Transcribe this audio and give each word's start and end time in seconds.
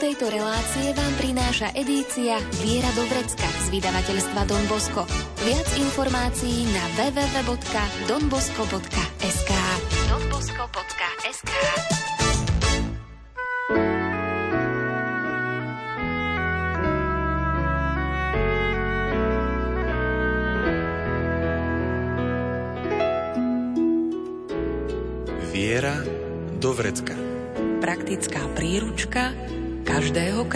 tejto 0.00 0.32
relácie 0.32 0.96
vám 0.96 1.12
prináša 1.20 1.76
edícia 1.76 2.40
Viera 2.64 2.88
do 2.96 3.04
Vrecka 3.12 3.44
z 3.44 3.68
vydavateľstva 3.68 4.48
Don 4.48 4.64
Bosco. 4.64 5.04
Viac 5.44 5.68
informácií 5.76 6.64
na 6.72 6.88
www.donbosco.sk 6.96 9.59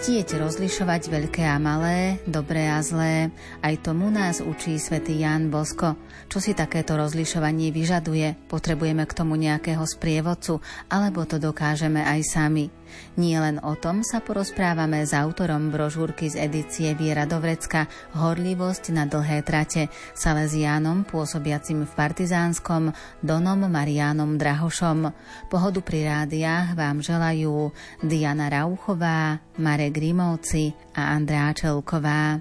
Vedieť 0.00 0.40
rozlišovať 0.40 1.12
veľké 1.12 1.44
a 1.44 1.60
malé, 1.60 2.24
dobré 2.24 2.72
a 2.72 2.80
zlé, 2.80 3.28
aj 3.60 3.84
tomu 3.84 4.08
nás 4.08 4.40
učí 4.40 4.80
svätý 4.80 5.20
Ján 5.20 5.52
Bosko. 5.52 5.92
Čo 6.24 6.40
si 6.40 6.56
takéto 6.56 6.96
rozlišovanie 6.96 7.68
vyžaduje? 7.68 8.48
Potrebujeme 8.48 9.04
k 9.04 9.12
tomu 9.12 9.36
nejakého 9.36 9.84
sprievodcu, 9.84 10.64
alebo 10.88 11.28
to 11.28 11.36
dokážeme 11.36 12.00
aj 12.00 12.20
sami? 12.24 12.72
Nie 13.14 13.38
len 13.38 13.62
o 13.62 13.78
tom 13.78 14.02
sa 14.02 14.18
porozprávame 14.18 15.06
s 15.06 15.14
autorom 15.14 15.70
brožúrky 15.70 16.26
z 16.26 16.42
edície 16.42 16.90
Viera 16.98 17.22
Dovrecka 17.22 17.86
Horlivosť 18.18 18.90
na 18.90 19.06
dlhé 19.06 19.46
trate, 19.46 19.86
Salesiánom 20.16 21.06
pôsobiacim 21.06 21.86
v 21.86 21.92
Partizánskom, 21.94 22.90
Donom 23.22 23.70
Marianom 23.70 24.34
Drahošom. 24.34 25.12
Pohodu 25.46 25.80
pri 25.84 26.08
rádiách 26.08 26.74
vám 26.74 26.98
želajú 26.98 27.70
Diana 28.02 28.50
Rauchová, 28.50 29.38
Marek 29.60 29.89
Grimovci 29.90 30.72
a 30.94 31.14
Andrá 31.14 31.52
Čelková. 31.52 32.40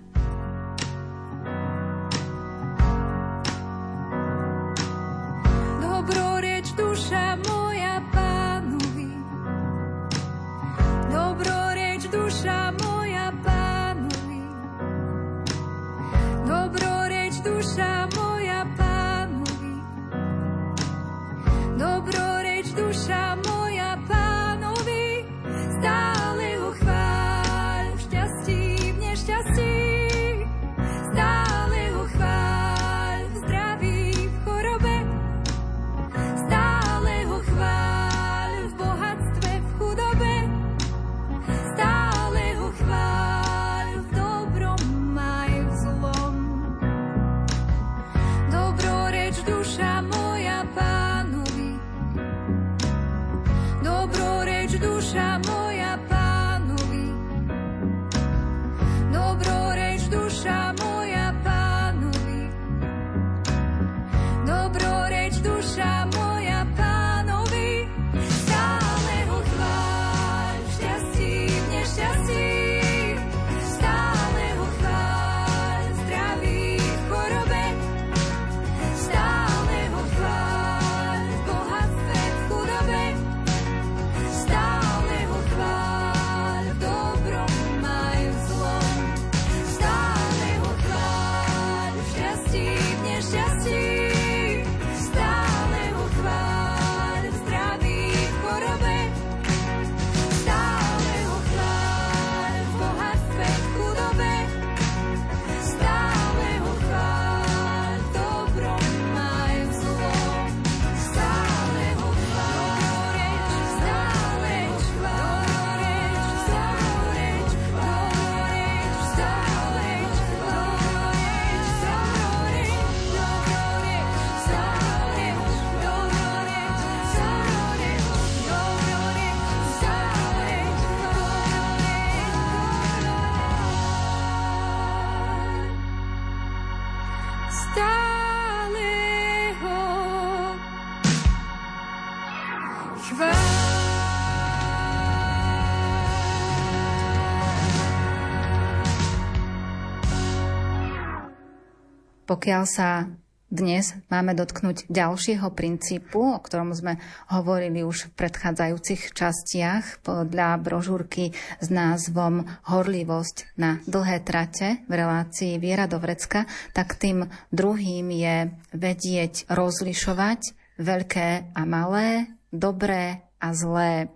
Pokiaľ 152.29 152.63
sa 152.69 153.09
dnes 153.50 153.97
máme 154.13 154.38
dotknúť 154.38 154.85
ďalšieho 154.94 155.50
princípu, 155.50 156.22
o 156.22 156.38
ktorom 156.38 156.78
sme 156.78 157.01
hovorili 157.34 157.81
už 157.81 158.13
v 158.13 158.16
predchádzajúcich 158.22 159.17
častiach 159.17 160.06
podľa 160.06 160.62
brožúrky 160.62 161.34
s 161.57 161.68
názvom 161.73 162.45
Horlivosť 162.69 163.57
na 163.57 163.81
dlhé 163.89 164.22
trate 164.22 164.85
v 164.85 164.94
relácii 164.94 165.57
Viera 165.57 165.89
do 165.89 165.97
Vrecka, 165.97 166.45
tak 166.78 167.01
tým 167.01 167.25
druhým 167.50 168.13
je 168.13 168.53
vedieť 168.78 169.50
rozlišovať 169.50 170.53
veľké 170.78 171.57
a 171.57 171.62
malé, 171.66 172.29
dobré 172.53 173.25
a 173.41 173.57
zlé. 173.57 174.13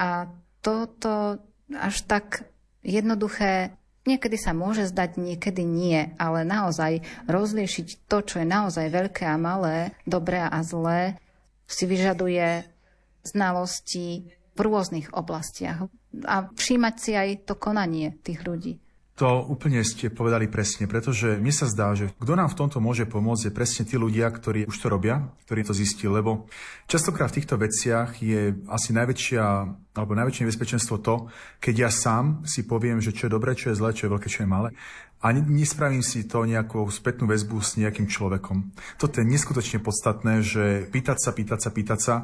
A 0.00 0.32
toto 0.64 1.44
až 1.76 1.96
tak 2.08 2.48
jednoduché 2.80 3.76
Niekedy 4.08 4.40
sa 4.40 4.56
môže 4.56 4.88
zdať, 4.88 5.20
niekedy 5.20 5.60
nie, 5.60 6.16
ale 6.16 6.40
naozaj 6.40 7.04
rozliešiť 7.28 8.08
to, 8.08 8.24
čo 8.24 8.40
je 8.40 8.46
naozaj 8.48 8.88
veľké 8.88 9.28
a 9.28 9.36
malé, 9.36 9.92
dobré 10.08 10.40
a 10.40 10.64
zlé, 10.64 11.20
si 11.68 11.84
vyžaduje 11.84 12.64
znalosti 13.22 14.32
v 14.56 14.58
rôznych 14.58 15.12
oblastiach 15.12 15.86
a 16.24 16.48
všímať 16.48 16.94
si 16.96 17.12
aj 17.12 17.28
to 17.44 17.54
konanie 17.60 18.16
tých 18.24 18.40
ľudí. 18.42 18.80
To 19.20 19.44
úplne 19.52 19.84
ste 19.84 20.08
povedali 20.08 20.48
presne, 20.48 20.88
pretože 20.88 21.36
mi 21.36 21.52
sa 21.52 21.68
zdá, 21.68 21.92
že 21.92 22.08
kto 22.16 22.40
nám 22.40 22.48
v 22.48 22.56
tomto 22.56 22.80
môže 22.80 23.04
pomôcť, 23.04 23.52
je 23.52 23.52
presne 23.52 23.84
tí 23.84 24.00
ľudia, 24.00 24.32
ktorí 24.32 24.64
už 24.64 24.72
to 24.80 24.88
robia, 24.88 25.28
ktorí 25.44 25.60
to 25.60 25.76
zistili, 25.76 26.16
lebo 26.16 26.48
častokrát 26.88 27.28
v 27.28 27.36
týchto 27.36 27.60
veciach 27.60 28.16
je 28.16 28.56
asi 28.72 28.96
najväčšia 28.96 29.44
alebo 29.92 30.16
najväčšie 30.16 30.48
nebezpečenstvo 30.48 31.04
to, 31.04 31.28
keď 31.60 31.74
ja 31.76 31.90
sám 31.92 32.48
si 32.48 32.64
poviem, 32.64 33.04
že 33.04 33.12
čo 33.12 33.28
je 33.28 33.36
dobré, 33.36 33.52
čo 33.52 33.68
je 33.68 33.76
zlé, 33.76 33.92
čo 33.92 34.08
je 34.08 34.12
veľké, 34.16 34.28
čo 34.32 34.40
je 34.40 34.48
malé 34.48 34.72
a 35.20 35.36
nespravím 35.36 36.00
si 36.00 36.24
to 36.24 36.48
nejakou 36.48 36.88
spätnú 36.88 37.28
väzbu 37.28 37.60
s 37.60 37.76
nejakým 37.76 38.08
človekom. 38.08 38.72
Toto 38.96 39.20
je 39.20 39.28
neskutočne 39.28 39.84
podstatné, 39.84 40.40
že 40.40 40.88
pýtať 40.88 41.18
sa, 41.20 41.30
pýtať 41.36 41.60
sa, 41.60 41.68
pýtať 41.68 42.00
sa, 42.00 42.14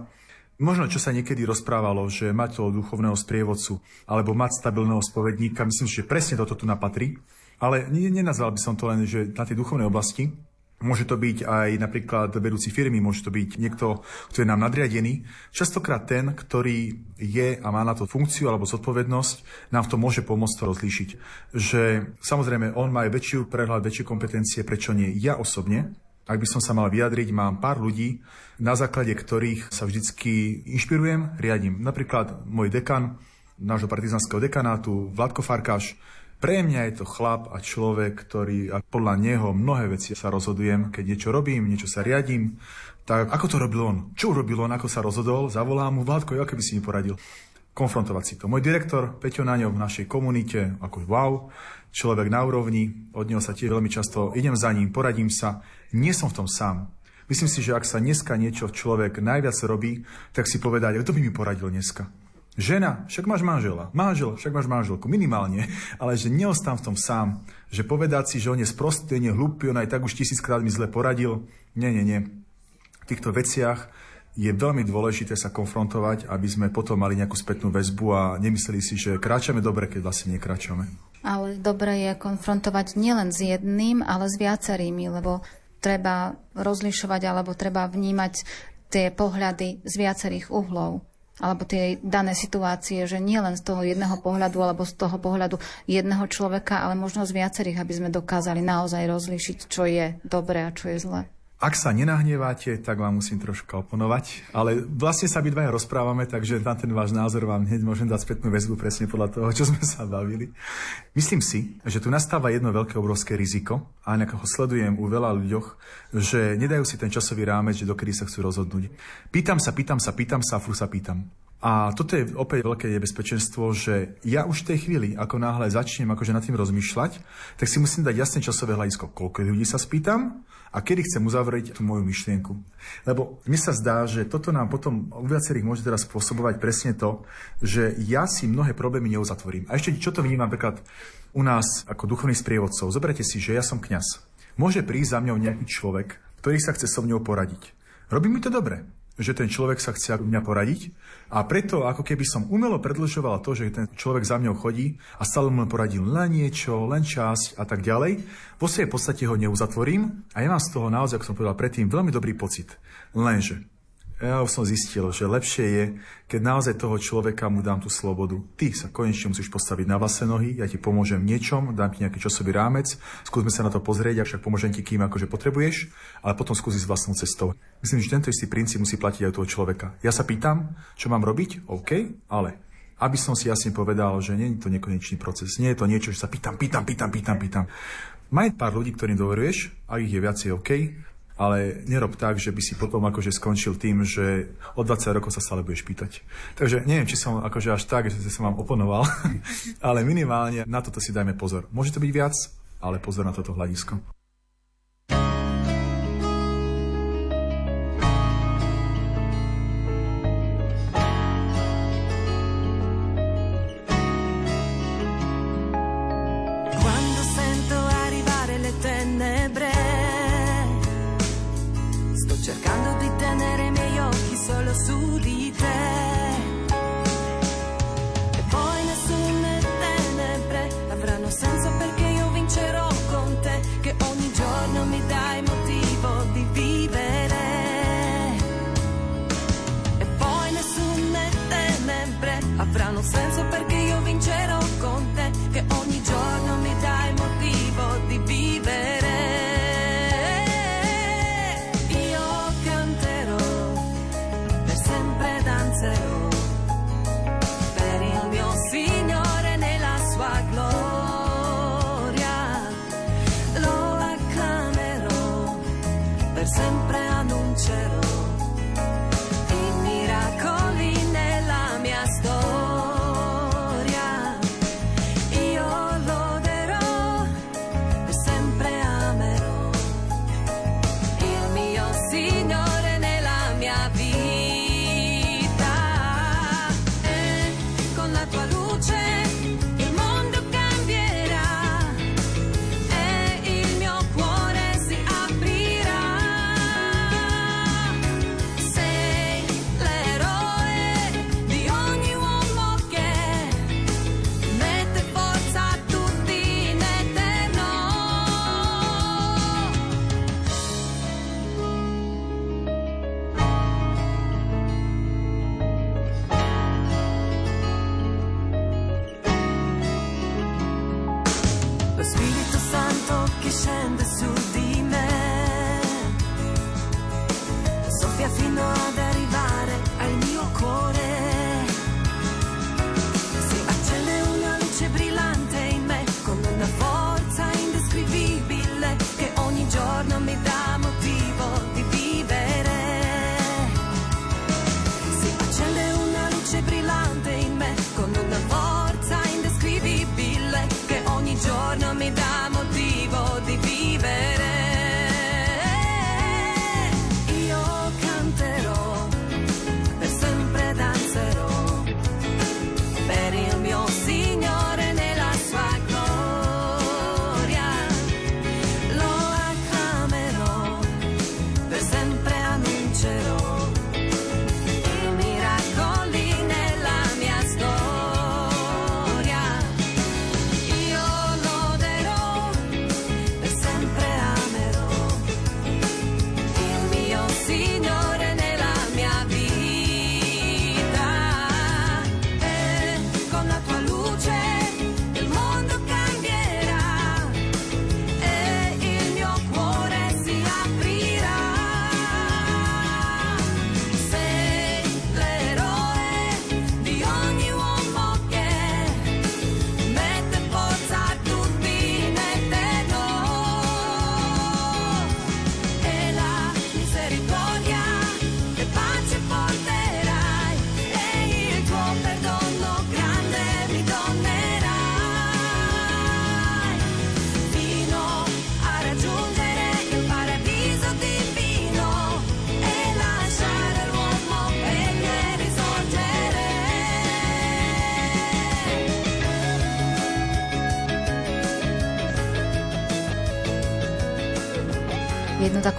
Možno, 0.56 0.88
čo 0.88 0.96
sa 0.96 1.12
niekedy 1.12 1.44
rozprávalo, 1.44 2.08
že 2.08 2.32
mať 2.32 2.60
toho 2.60 2.72
duchovného 2.72 3.12
sprievodcu 3.12 3.76
alebo 4.08 4.32
mať 4.32 4.64
stabilného 4.64 5.04
spovedníka, 5.04 5.68
myslím, 5.68 5.88
že 5.88 6.08
presne 6.08 6.40
toto 6.40 6.56
tu 6.56 6.64
napatrí. 6.64 7.20
Ale 7.60 7.88
nenazval 7.88 8.52
by 8.56 8.60
som 8.60 8.76
to 8.76 8.88
len, 8.88 9.04
že 9.04 9.32
na 9.32 9.44
tej 9.44 9.56
duchovnej 9.56 9.88
oblasti, 9.88 10.32
Môže 10.76 11.08
to 11.08 11.16
byť 11.16 11.48
aj 11.48 11.80
napríklad 11.80 12.36
vedúci 12.36 12.68
firmy, 12.68 13.00
môže 13.00 13.24
to 13.24 13.32
byť 13.32 13.56
niekto, 13.56 14.04
kto 14.28 14.44
je 14.44 14.48
nám 14.48 14.60
nadriadený. 14.60 15.24
Častokrát 15.48 16.04
ten, 16.04 16.36
ktorý 16.36 17.00
je 17.16 17.56
a 17.56 17.68
má 17.72 17.80
na 17.80 17.96
to 17.96 18.04
funkciu 18.04 18.52
alebo 18.52 18.68
zodpovednosť, 18.68 19.72
nám 19.72 19.88
to 19.88 19.96
môže 19.96 20.20
pomôcť 20.20 20.56
to 20.60 20.68
rozlíšiť. 20.68 21.08
Že 21.56 21.82
samozrejme 22.20 22.76
on 22.76 22.92
má 22.92 23.08
aj 23.08 23.14
väčšiu 23.16 23.48
prehľad, 23.48 23.88
väčšie 23.88 24.04
kompetencie, 24.04 24.68
prečo 24.68 24.92
nie 24.92 25.16
ja 25.16 25.40
osobne. 25.40 25.96
Ak 26.26 26.42
by 26.42 26.46
som 26.50 26.58
sa 26.58 26.74
mal 26.74 26.90
vyjadriť, 26.90 27.30
mám 27.30 27.62
pár 27.62 27.78
ľudí, 27.78 28.18
na 28.58 28.74
základe 28.74 29.14
ktorých 29.14 29.70
sa 29.70 29.86
vždycky 29.86 30.66
inšpirujem, 30.74 31.38
riadím. 31.38 31.78
Napríklad 31.80 32.42
môj 32.50 32.66
dekan, 32.74 33.22
nášho 33.62 33.86
partizanského 33.86 34.42
dekanátu, 34.42 35.14
Vladko 35.14 35.40
Farkáš, 35.40 35.94
pre 36.36 36.60
mňa 36.60 36.92
je 36.92 36.94
to 37.00 37.04
chlap 37.08 37.48
a 37.48 37.62
človek, 37.64 38.12
ktorý 38.28 38.68
a 38.68 38.84
podľa 38.84 39.14
neho 39.16 39.48
mnohé 39.56 39.88
veci 39.88 40.12
sa 40.12 40.28
rozhodujem, 40.28 40.92
keď 40.92 41.04
niečo 41.16 41.28
robím, 41.32 41.64
niečo 41.64 41.88
sa 41.88 42.04
riadím, 42.04 42.60
tak 43.06 43.30
ako 43.30 43.46
to 43.46 43.56
robil 43.62 43.80
on? 43.86 43.96
Čo 44.18 44.34
urobil 44.34 44.66
on, 44.66 44.74
ako 44.74 44.90
sa 44.90 45.00
rozhodol? 45.00 45.46
Zavolám 45.48 45.94
mu, 45.94 46.02
Vládko, 46.02 46.36
aké 46.42 46.58
by 46.58 46.64
si 46.66 46.76
mi 46.76 46.82
poradil? 46.82 47.14
Konfrontovať 47.76 48.24
si 48.24 48.34
to. 48.40 48.48
Môj 48.48 48.64
direktor, 48.64 49.20
Peťo 49.20 49.44
Naňov 49.44 49.76
v 49.76 49.82
našej 49.84 50.08
komunite, 50.08 50.80
ako 50.80 51.04
wow, 51.04 51.52
človek 51.92 52.32
na 52.32 52.40
úrovni, 52.40 53.12
od 53.12 53.28
neho 53.28 53.44
sa 53.44 53.52
tiež 53.52 53.68
veľmi 53.68 53.92
často 53.92 54.32
idem 54.32 54.56
za 54.56 54.72
ním, 54.72 54.88
poradím 54.88 55.28
sa. 55.28 55.60
Nie 55.92 56.16
som 56.16 56.32
v 56.32 56.40
tom 56.40 56.48
sám. 56.48 56.88
Myslím 57.28 57.52
si, 57.52 57.60
že 57.60 57.76
ak 57.76 57.84
sa 57.84 58.00
dneska 58.00 58.32
niečo 58.40 58.72
človek 58.72 59.20
najviac 59.20 59.60
robí, 59.68 60.08
tak 60.32 60.48
si 60.48 60.56
povedať, 60.56 61.04
kto 61.04 61.12
by 61.12 61.20
mi 61.20 61.28
poradil 61.28 61.68
dneska? 61.68 62.08
Žena, 62.56 63.04
však 63.12 63.28
máš 63.28 63.44
manžela. 63.44 63.92
Manžel, 63.92 64.40
však 64.40 64.56
máš 64.56 64.64
manželku. 64.64 65.04
Minimálne. 65.12 65.68
Ale 66.00 66.16
že 66.16 66.32
neostám 66.32 66.80
v 66.80 66.84
tom 66.88 66.96
sám. 66.96 67.44
Že 67.68 67.84
povedať 67.84 68.32
si, 68.32 68.36
že 68.40 68.48
on 68.48 68.56
je 68.56 68.64
sprostý, 68.64 69.20
nie 69.20 69.28
hlúpy, 69.28 69.68
on 69.68 69.76
aj 69.76 69.92
tak 69.92 70.00
už 70.00 70.16
tisíckrát 70.16 70.64
mi 70.64 70.72
zle 70.72 70.88
poradil. 70.88 71.44
Nie, 71.76 71.92
nie, 71.92 72.00
nie. 72.08 72.24
V 73.04 73.06
týchto 73.12 73.36
veciach 73.36 73.92
je 74.36 74.52
veľmi 74.52 74.84
dôležité 74.84 75.32
sa 75.32 75.48
konfrontovať, 75.48 76.28
aby 76.28 76.48
sme 76.48 76.68
potom 76.68 77.00
mali 77.00 77.16
nejakú 77.16 77.34
spätnú 77.34 77.72
väzbu 77.72 78.06
a 78.12 78.22
nemysleli 78.36 78.80
si, 78.84 79.00
že 79.00 79.16
kráčame 79.16 79.64
dobre, 79.64 79.88
keď 79.88 80.04
vlastne 80.04 80.36
nekračame. 80.36 80.84
Ale 81.24 81.56
dobre 81.56 82.06
je 82.06 82.12
konfrontovať 82.20 83.00
nielen 83.00 83.32
s 83.32 83.40
jedným, 83.40 84.04
ale 84.04 84.28
s 84.28 84.36
viacerými, 84.36 85.08
lebo 85.08 85.40
treba 85.80 86.36
rozlišovať 86.52 87.22
alebo 87.24 87.56
treba 87.56 87.88
vnímať 87.88 88.44
tie 88.92 89.08
pohľady 89.10 89.82
z 89.82 89.94
viacerých 89.96 90.52
uhlov 90.52 91.00
alebo 91.36 91.68
tie 91.68 92.00
dané 92.00 92.32
situácie, 92.32 93.04
že 93.04 93.20
nie 93.20 93.36
len 93.36 93.60
z 93.60 93.62
toho 93.64 93.84
jedného 93.84 94.16
pohľadu 94.24 94.56
alebo 94.56 94.88
z 94.88 94.96
toho 94.96 95.20
pohľadu 95.20 95.60
jedného 95.84 96.24
človeka, 96.32 96.80
ale 96.80 96.96
možno 96.96 97.28
z 97.28 97.36
viacerých, 97.36 97.76
aby 97.84 97.92
sme 97.92 98.08
dokázali 98.08 98.64
naozaj 98.64 99.04
rozlíšiť, 99.04 99.56
čo 99.68 99.84
je 99.84 100.16
dobré 100.24 100.64
a 100.64 100.72
čo 100.72 100.88
je 100.88 100.96
zlé. 100.96 101.20
Ak 101.56 101.72
sa 101.72 101.88
nenahneváte, 101.88 102.76
tak 102.84 103.00
vám 103.00 103.16
musím 103.16 103.40
trošku 103.40 103.80
oponovať, 103.80 104.52
ale 104.52 104.76
vlastne 104.76 105.24
sa 105.24 105.40
my 105.40 105.48
dvaja 105.48 105.72
rozprávame, 105.72 106.28
takže 106.28 106.60
na 106.60 106.76
ten 106.76 106.92
váš 106.92 107.16
názor 107.16 107.48
vám 107.48 107.64
hneď 107.64 107.80
môžem 107.80 108.04
dať 108.04 108.28
spätnú 108.28 108.52
väzbu 108.52 108.76
presne 108.76 109.08
podľa 109.08 109.32
toho, 109.32 109.48
čo 109.56 109.64
sme 109.64 109.80
sa 109.80 110.04
bavili. 110.04 110.52
Myslím 111.16 111.40
si, 111.40 111.80
že 111.80 111.96
tu 111.96 112.12
nastáva 112.12 112.52
jedno 112.52 112.76
veľké 112.76 113.00
obrovské 113.00 113.40
riziko, 113.40 113.88
a 114.04 114.20
inak 114.20 114.36
ho 114.36 114.44
sledujem 114.44 115.00
u 115.00 115.08
veľa 115.08 115.32
ľuďoch, 115.32 115.66
že 116.20 116.60
nedajú 116.60 116.84
si 116.84 117.00
ten 117.00 117.08
časový 117.08 117.48
rámec, 117.48 117.80
že 117.80 117.88
dokedy 117.88 118.12
sa 118.12 118.28
chcú 118.28 118.44
rozhodnúť. 118.44 118.92
Pýtam 119.32 119.56
sa, 119.56 119.72
pýtam 119.72 119.96
sa, 119.96 120.12
pýtam 120.12 120.44
sa 120.44 120.60
a 120.60 120.62
sa 120.76 120.86
pýtam. 120.92 121.24
A 121.66 121.90
toto 121.98 122.14
je 122.14 122.30
opäť 122.38 122.62
veľké 122.62 122.86
nebezpečenstvo, 122.94 123.74
že 123.74 124.14
ja 124.22 124.46
už 124.46 124.62
v 124.62 124.68
tej 124.70 124.78
chvíli, 124.86 125.08
ako 125.18 125.42
náhle 125.42 125.66
začnem 125.66 126.06
akože 126.14 126.30
nad 126.30 126.46
tým 126.46 126.54
rozmýšľať, 126.54 127.18
tak 127.58 127.66
si 127.66 127.82
musím 127.82 128.06
dať 128.06 128.14
jasné 128.14 128.38
časové 128.38 128.78
hľadisko, 128.78 129.10
koľko 129.10 129.50
ľudí 129.50 129.66
sa 129.66 129.74
spýtam 129.74 130.46
a 130.70 130.78
kedy 130.78 131.02
chcem 131.02 131.26
uzavrieť 131.26 131.74
tú 131.74 131.82
moju 131.82 132.06
myšlienku. 132.06 132.54
Lebo 133.02 133.42
mi 133.50 133.58
sa 133.58 133.74
zdá, 133.74 134.06
že 134.06 134.30
toto 134.30 134.54
nám 134.54 134.70
potom 134.70 135.10
u 135.10 135.26
viacerých 135.26 135.66
môže 135.66 135.82
teraz 135.82 136.06
spôsobovať 136.06 136.62
presne 136.62 136.94
to, 136.94 137.26
že 137.58 137.98
ja 137.98 138.30
si 138.30 138.46
mnohé 138.46 138.70
problémy 138.70 139.18
neuzatvorím. 139.18 139.66
A 139.66 139.74
ešte 139.74 139.98
čo 139.98 140.14
to 140.14 140.22
vnímam 140.22 140.46
napríklad 140.46 140.78
u 141.34 141.42
nás 141.42 141.82
ako 141.90 142.14
duchovných 142.14 142.38
sprievodcov. 142.38 142.94
Zoberte 142.94 143.26
si, 143.26 143.42
že 143.42 143.58
ja 143.58 143.66
som 143.66 143.82
kňaz. 143.82 144.22
Môže 144.54 144.86
prísť 144.86 145.18
za 145.18 145.22
mňou 145.24 145.42
nejaký 145.42 145.66
človek, 145.66 146.14
ktorý 146.46 146.62
sa 146.62 146.78
chce 146.78 146.86
so 146.86 147.02
mňou 147.02 147.26
poradiť. 147.26 147.74
Robí 148.06 148.30
mi 148.30 148.38
to 148.38 148.54
dobre 148.54 148.95
že 149.16 149.32
ten 149.32 149.48
človek 149.48 149.80
sa 149.80 149.96
chce 149.96 150.20
mňa 150.20 150.40
poradiť 150.44 150.92
a 151.32 151.44
preto 151.48 151.88
ako 151.88 152.04
keby 152.04 152.24
som 152.24 152.48
umelo 152.52 152.76
predlžoval 152.78 153.40
to, 153.40 153.56
že 153.56 153.72
ten 153.72 153.86
človek 153.96 154.24
za 154.28 154.36
mňou 154.36 154.56
chodí 154.56 155.00
a 155.16 155.24
stále 155.24 155.48
mu 155.48 155.64
poradil 155.64 156.04
len 156.04 156.32
niečo, 156.36 156.84
len 156.88 157.04
časť 157.04 157.56
a 157.56 157.64
tak 157.64 157.80
ďalej, 157.80 158.20
vo 158.60 158.66
svojej 158.68 158.88
podstate 158.88 159.22
ho 159.28 159.36
neuzatvorím 159.36 160.28
a 160.36 160.44
ja 160.44 160.48
mám 160.52 160.62
z 160.62 160.70
toho 160.72 160.88
naozaj, 160.88 161.20
ako 161.20 161.28
som 161.28 161.36
povedal 161.36 161.56
predtým, 161.56 161.92
veľmi 161.92 162.12
dobrý 162.12 162.36
pocit. 162.36 162.72
Lenže 163.16 163.75
ja 164.16 164.40
už 164.40 164.48
som 164.48 164.64
zistil, 164.64 165.12
že 165.12 165.28
lepšie 165.28 165.66
je, 165.68 165.84
keď 166.24 166.40
naozaj 166.40 166.80
toho 166.80 166.96
človeka 166.96 167.52
mu 167.52 167.60
dám 167.60 167.84
tú 167.84 167.92
slobodu. 167.92 168.40
Ty 168.56 168.72
sa 168.72 168.88
konečne 168.88 169.36
musíš 169.36 169.52
postaviť 169.52 169.84
na 169.84 170.00
vlastné 170.00 170.24
nohy, 170.24 170.56
ja 170.56 170.64
ti 170.64 170.80
pomôžem 170.80 171.20
niečom, 171.20 171.76
dám 171.76 171.92
ti 171.92 172.00
nejaký 172.00 172.24
časový 172.24 172.56
rámec, 172.56 172.96
skúsme 173.28 173.52
sa 173.52 173.60
na 173.60 173.68
to 173.68 173.84
pozrieť, 173.84 174.24
však 174.24 174.40
pomôžem 174.40 174.72
ti 174.72 174.80
kým 174.80 175.04
akože 175.04 175.28
potrebuješ, 175.28 175.92
ale 176.24 176.32
potom 176.32 176.56
skúsi 176.56 176.80
s 176.80 176.88
vlastnou 176.88 177.12
cestou. 177.12 177.52
Myslím, 177.84 178.00
že 178.00 178.08
tento 178.08 178.32
istý 178.32 178.48
princíp 178.48 178.80
musí 178.80 178.96
platiť 178.96 179.28
aj 179.28 179.34
toho 179.36 179.44
človeka. 179.44 179.92
Ja 180.00 180.16
sa 180.16 180.24
pýtam, 180.24 180.72
čo 180.96 181.12
mám 181.12 181.20
robiť, 181.20 181.68
OK, 181.68 181.90
ale 182.32 182.56
aby 182.96 183.20
som 183.20 183.36
si 183.36 183.52
jasne 183.52 183.76
povedal, 183.76 184.16
že 184.24 184.32
nie 184.32 184.56
je 184.56 184.64
to 184.64 184.72
nekonečný 184.72 185.20
proces, 185.20 185.60
nie 185.60 185.76
je 185.76 185.78
to 185.84 185.84
niečo, 185.84 186.16
že 186.16 186.24
sa 186.24 186.32
pýtam, 186.32 186.56
pýtam, 186.56 186.88
pýtam, 186.88 187.12
pýtam, 187.12 187.36
pýtam. 187.36 187.64
Maj 188.32 188.56
pár 188.56 188.74
ľudí, 188.74 188.96
ktorým 188.96 189.20
dôveruješ, 189.20 189.86
ak 189.86 190.00
ich 190.00 190.12
je 190.16 190.24
viacej 190.24 190.48
OK, 190.56 190.70
ale 191.36 191.84
nerob 191.84 192.16
tak, 192.16 192.40
že 192.40 192.48
by 192.48 192.62
si 192.64 192.74
potom 192.80 193.04
akože 193.04 193.28
skončil 193.28 193.76
tým, 193.76 194.08
že 194.08 194.56
o 194.72 194.80
20 194.80 195.16
rokov 195.20 195.36
sa 195.36 195.44
stále 195.44 195.60
budeš 195.60 195.84
pýtať. 195.84 196.24
Takže 196.56 196.88
neviem, 196.88 197.04
či 197.04 197.20
som 197.20 197.44
akože 197.44 197.76
až 197.76 197.84
tak, 197.84 198.08
že 198.08 198.16
som 198.32 198.48
vám 198.48 198.56
oponoval, 198.56 199.04
ale 199.88 200.00
minimálne 200.02 200.64
na 200.64 200.80
toto 200.80 200.98
si 200.98 201.12
dajme 201.12 201.36
pozor. 201.36 201.68
Môže 201.70 201.92
to 201.92 202.00
byť 202.00 202.10
viac, 202.10 202.34
ale 202.80 202.96
pozor 202.96 203.28
na 203.28 203.36
toto 203.36 203.52
hľadisko. 203.52 204.15
sempre 266.46 267.06
annunciare 267.08 268.05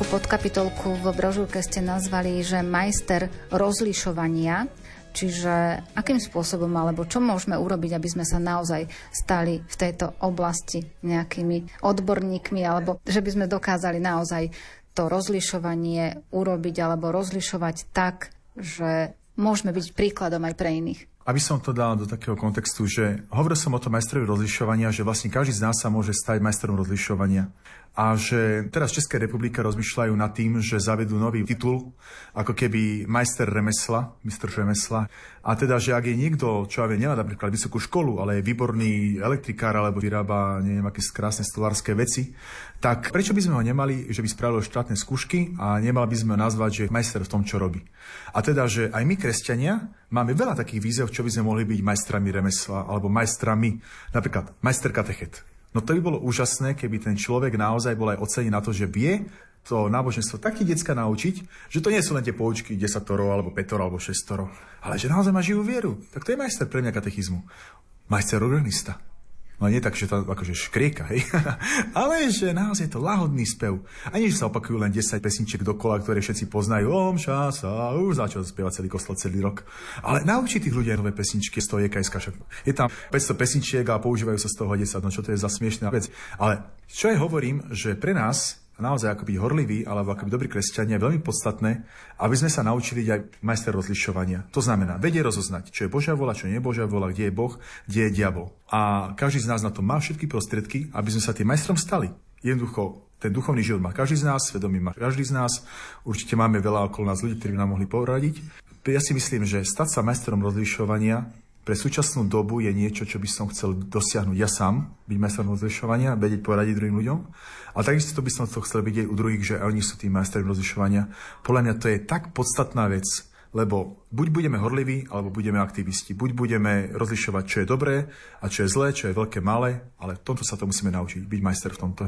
podkapitolku 0.08 1.04
v 1.04 1.06
brožúrke 1.12 1.60
ste 1.60 1.84
nazvali, 1.84 2.40
že 2.40 2.64
majster 2.64 3.28
rozlišovania, 3.52 4.72
čiže 5.12 5.84
akým 6.00 6.24
spôsobom 6.24 6.72
alebo 6.80 7.04
čo 7.04 7.20
môžeme 7.20 7.60
urobiť, 7.60 7.92
aby 8.00 8.08
sme 8.08 8.24
sa 8.24 8.40
naozaj 8.40 8.88
stali 9.12 9.60
v 9.60 9.76
tejto 9.76 10.16
oblasti 10.24 10.88
nejakými 11.04 11.84
odborníkmi 11.84 12.64
alebo 12.64 13.04
že 13.04 13.20
by 13.20 13.30
sme 13.36 13.46
dokázali 13.52 14.00
naozaj 14.00 14.56
to 14.96 15.12
rozlišovanie 15.12 16.32
urobiť 16.32 16.76
alebo 16.80 17.12
rozlišovať 17.12 17.92
tak, 17.92 18.32
že 18.56 19.12
môžeme 19.36 19.76
byť 19.76 19.92
príkladom 19.92 20.42
aj 20.48 20.56
pre 20.56 20.72
iných. 20.72 21.02
Aby 21.28 21.44
som 21.44 21.60
to 21.60 21.76
dal 21.76 22.00
do 22.00 22.08
takého 22.08 22.40
kontextu, 22.40 22.88
že 22.88 23.28
hovoril 23.36 23.60
som 23.60 23.76
o 23.76 23.84
tom 23.84 23.92
majstrovi 24.00 24.24
rozlišovania, 24.24 24.96
že 24.96 25.04
vlastne 25.04 25.28
každý 25.28 25.60
z 25.60 25.68
nás 25.68 25.76
sa 25.76 25.92
môže 25.92 26.16
stať 26.16 26.40
majstrom 26.40 26.80
rozlišovania. 26.80 27.52
A 27.98 28.14
že 28.14 28.70
teraz 28.70 28.94
v 28.94 29.02
Českej 29.02 29.26
republike 29.26 29.58
rozmýšľajú 29.58 30.14
nad 30.14 30.30
tým, 30.30 30.62
že 30.62 30.78
zavedú 30.78 31.18
nový 31.18 31.42
titul, 31.42 31.98
ako 32.38 32.54
keby 32.54 33.10
majster 33.10 33.50
remesla, 33.50 34.14
mistr 34.22 34.54
remesla. 34.54 35.10
A 35.42 35.58
teda, 35.58 35.82
že 35.82 35.98
ak 35.98 36.06
je 36.06 36.14
niekto, 36.14 36.70
čo 36.70 36.86
ja 36.86 36.88
viem, 36.94 37.02
nemá 37.02 37.18
napríklad 37.18 37.50
vysokú 37.50 37.82
školu, 37.82 38.22
ale 38.22 38.38
je 38.38 38.46
výborný 38.46 39.18
elektrikár 39.18 39.82
alebo 39.82 39.98
vyrába 39.98 40.62
neviem, 40.62 40.86
aké 40.86 41.02
krásne 41.10 41.42
stolárske 41.42 41.98
veci, 41.98 42.38
tak 42.78 43.10
prečo 43.10 43.34
by 43.34 43.42
sme 43.42 43.58
ho 43.58 43.66
nemali, 43.66 44.14
že 44.14 44.22
by 44.22 44.30
spravil 44.30 44.62
štátne 44.62 44.94
skúšky 44.94 45.58
a 45.58 45.82
nemal 45.82 46.06
by 46.06 46.18
sme 46.22 46.38
ho 46.38 46.44
nazvať, 46.46 46.70
že 46.70 46.82
je 46.86 46.94
majster 46.94 47.26
v 47.26 47.32
tom, 47.34 47.42
čo 47.42 47.58
robí. 47.58 47.82
A 48.30 48.46
teda, 48.46 48.70
že 48.70 48.94
aj 48.94 49.04
my, 49.10 49.18
kresťania, 49.18 49.90
máme 50.14 50.38
veľa 50.38 50.54
takých 50.54 50.86
výzev, 50.86 51.08
čo 51.10 51.26
by 51.26 51.34
sme 51.34 51.50
mohli 51.50 51.66
byť 51.66 51.82
majstrami 51.82 52.30
remesla 52.30 52.86
alebo 52.86 53.10
majstrami, 53.10 53.82
napríklad 54.14 54.54
majster 54.62 54.94
katechet. 54.94 55.57
No 55.78 55.86
to 55.86 55.94
by 55.94 56.02
bolo 56.02 56.18
úžasné, 56.26 56.74
keby 56.74 56.98
ten 56.98 57.14
človek 57.14 57.54
naozaj 57.54 57.94
bol 57.94 58.10
aj 58.10 58.18
ocenený 58.18 58.50
na 58.50 58.66
to, 58.66 58.74
že 58.74 58.90
vie 58.90 59.30
to 59.62 59.86
náboženstvo 59.94 60.42
tak 60.42 60.58
detská 60.58 60.98
naučiť, 60.98 61.70
že 61.70 61.84
to 61.86 61.94
nie 61.94 62.02
sú 62.02 62.18
len 62.18 62.26
tie 62.26 62.34
poučky 62.34 62.74
10 62.74 62.98
alebo 63.14 63.54
5 63.54 63.78
alebo 63.78 64.02
6 64.02 64.10
ale 64.82 64.96
že 64.98 65.06
naozaj 65.06 65.30
má 65.30 65.46
živú 65.46 65.62
vieru. 65.62 66.02
Tak 66.10 66.26
to 66.26 66.34
je 66.34 66.40
majster 66.42 66.66
pre 66.66 66.82
mňa 66.82 66.96
katechizmu. 66.98 67.46
Majster 68.10 68.42
organista. 68.42 68.98
No 69.58 69.66
nie 69.74 69.82
tak, 69.82 69.98
že 69.98 70.06
to 70.06 70.22
akože 70.22 70.54
škrieka, 70.54 71.10
hej? 71.10 71.26
ale 71.98 72.30
že 72.30 72.54
naozaj 72.54 72.86
je 72.86 72.94
to 72.94 73.02
lahodný 73.02 73.42
spev. 73.42 73.82
A 74.14 74.22
nie, 74.22 74.30
že 74.30 74.38
sa 74.38 74.54
opakujú 74.54 74.78
len 74.78 74.94
10 74.94 75.18
pesničiek 75.18 75.66
dokola, 75.66 75.98
ktoré 75.98 76.22
všetci 76.22 76.46
poznajú. 76.46 76.94
Om, 76.94 77.18
ša, 77.18 77.50
sa, 77.50 77.98
už 77.98 78.22
začal 78.22 78.46
spievať 78.46 78.82
celý 78.82 78.90
kostol 78.94 79.18
celý 79.18 79.42
rok. 79.42 79.66
Ale 80.06 80.22
naučí 80.30 80.62
tých 80.62 80.78
ľudí 80.78 80.94
aj 80.94 81.02
nové 81.02 81.10
pesničky 81.10 81.58
z 81.58 81.68
toho 81.74 81.82
JKS. 81.82 82.10
Však 82.14 82.36
je 82.70 82.74
tam 82.78 82.86
500 83.10 83.34
pesničiek 83.34 83.86
a 83.90 83.98
používajú 83.98 84.38
sa 84.38 84.46
z 84.46 84.56
toho 84.62 84.78
10. 84.78 85.02
No 85.02 85.10
čo 85.10 85.26
to 85.26 85.34
je 85.34 85.42
za 85.42 85.50
smiešná 85.50 85.90
vec. 85.90 86.06
Ale 86.38 86.62
čo 86.86 87.10
ja 87.10 87.18
hovorím, 87.18 87.66
že 87.74 87.98
pre 87.98 88.14
nás 88.14 88.62
naozaj 88.78 89.14
ako 89.14 89.24
byť 89.28 89.38
horlivý 89.38 89.80
alebo 89.86 90.14
ako 90.14 90.30
byť 90.30 90.34
dobrý 90.34 90.50
kresťania 90.50 90.98
je 90.98 91.06
veľmi 91.06 91.22
podstatné, 91.22 91.72
aby 92.22 92.36
sme 92.38 92.50
sa 92.50 92.66
naučili 92.66 93.06
aj 93.10 93.42
majster 93.42 93.74
rozlišovania. 93.74 94.50
To 94.54 94.62
znamená, 94.62 94.98
vedie 95.02 95.22
rozoznať, 95.22 95.74
čo 95.74 95.86
je 95.86 95.94
Božia 95.94 96.14
vola, 96.14 96.38
čo 96.38 96.50
nie 96.50 96.58
je 96.58 96.66
Božia 96.66 96.86
vola, 96.86 97.10
kde 97.10 97.30
je 97.30 97.34
Boh, 97.34 97.54
kde 97.90 98.10
je 98.10 98.16
diabol. 98.22 98.54
A 98.70 99.12
každý 99.18 99.44
z 99.44 99.50
nás 99.50 99.62
na 99.62 99.74
to 99.74 99.86
má 99.86 100.02
všetky 100.02 100.30
prostriedky, 100.30 100.90
aby 100.94 101.10
sme 101.14 101.22
sa 101.22 101.34
tým 101.34 101.50
majstrom 101.50 101.78
stali. 101.78 102.14
Jednoducho, 102.46 103.08
ten 103.18 103.34
duchovný 103.34 103.66
život 103.66 103.82
má 103.82 103.92
každý 103.98 104.22
z 104.22 104.30
nás, 104.30 104.46
svedomí 104.46 104.78
má 104.78 104.94
každý 104.94 105.26
z 105.26 105.34
nás. 105.34 105.66
Určite 106.06 106.38
máme 106.38 106.62
veľa 106.62 106.94
okolo 106.94 107.10
nás 107.10 107.26
ľudí, 107.26 107.42
ktorí 107.42 107.58
by 107.58 107.60
nám 107.66 107.74
mohli 107.74 107.90
poradiť. 107.90 108.40
Ja 108.88 109.04
si 109.04 109.12
myslím, 109.12 109.44
že 109.44 109.68
stať 109.68 110.00
sa 110.00 110.06
majstrom 110.06 110.40
rozlišovania 110.40 111.28
pre 111.68 111.76
súčasnú 111.76 112.32
dobu 112.32 112.64
je 112.64 112.72
niečo, 112.72 113.04
čo 113.04 113.20
by 113.20 113.28
som 113.28 113.52
chcel 113.52 113.76
dosiahnuť 113.76 114.38
ja 114.40 114.48
sám, 114.48 114.88
byť 115.04 115.18
majstrom 115.20 115.52
rozlišovania, 115.52 116.16
vedieť 116.16 116.40
poradiť 116.40 116.80
druhým 116.80 116.96
ľuďom. 117.04 117.20
Ale 117.76 117.84
takisto 117.84 118.24
by 118.24 118.32
som 118.32 118.48
to 118.48 118.64
chcel 118.64 118.80
vidieť 118.80 119.04
u 119.04 119.12
druhých, 119.12 119.44
že 119.44 119.56
oni 119.60 119.84
sú 119.84 120.00
tým 120.00 120.16
majstrami 120.16 120.48
rozlišovania. 120.48 121.12
Podľa 121.44 121.62
mňa 121.68 121.74
to 121.76 121.92
je 121.92 122.00
tak 122.08 122.32
podstatná 122.32 122.88
vec, 122.88 123.04
lebo 123.52 124.00
buď 124.16 124.28
budeme 124.32 124.56
horliví, 124.64 125.12
alebo 125.12 125.28
budeme 125.28 125.60
aktivisti. 125.60 126.16
Buď 126.16 126.40
budeme 126.40 126.88
rozlišovať, 126.96 127.44
čo 127.44 127.58
je 127.60 127.68
dobré 127.68 127.96
a 128.40 128.48
čo 128.48 128.64
je 128.64 128.72
zlé, 128.72 128.96
čo 128.96 129.12
je 129.12 129.20
veľké, 129.20 129.44
malé, 129.44 129.84
ale 130.00 130.16
v 130.16 130.24
tomto 130.24 130.48
sa 130.48 130.56
to 130.56 130.72
musíme 130.72 130.96
naučiť, 130.96 131.28
byť 131.28 131.42
majster 131.44 131.76
v 131.76 131.82
tomto. 131.84 132.08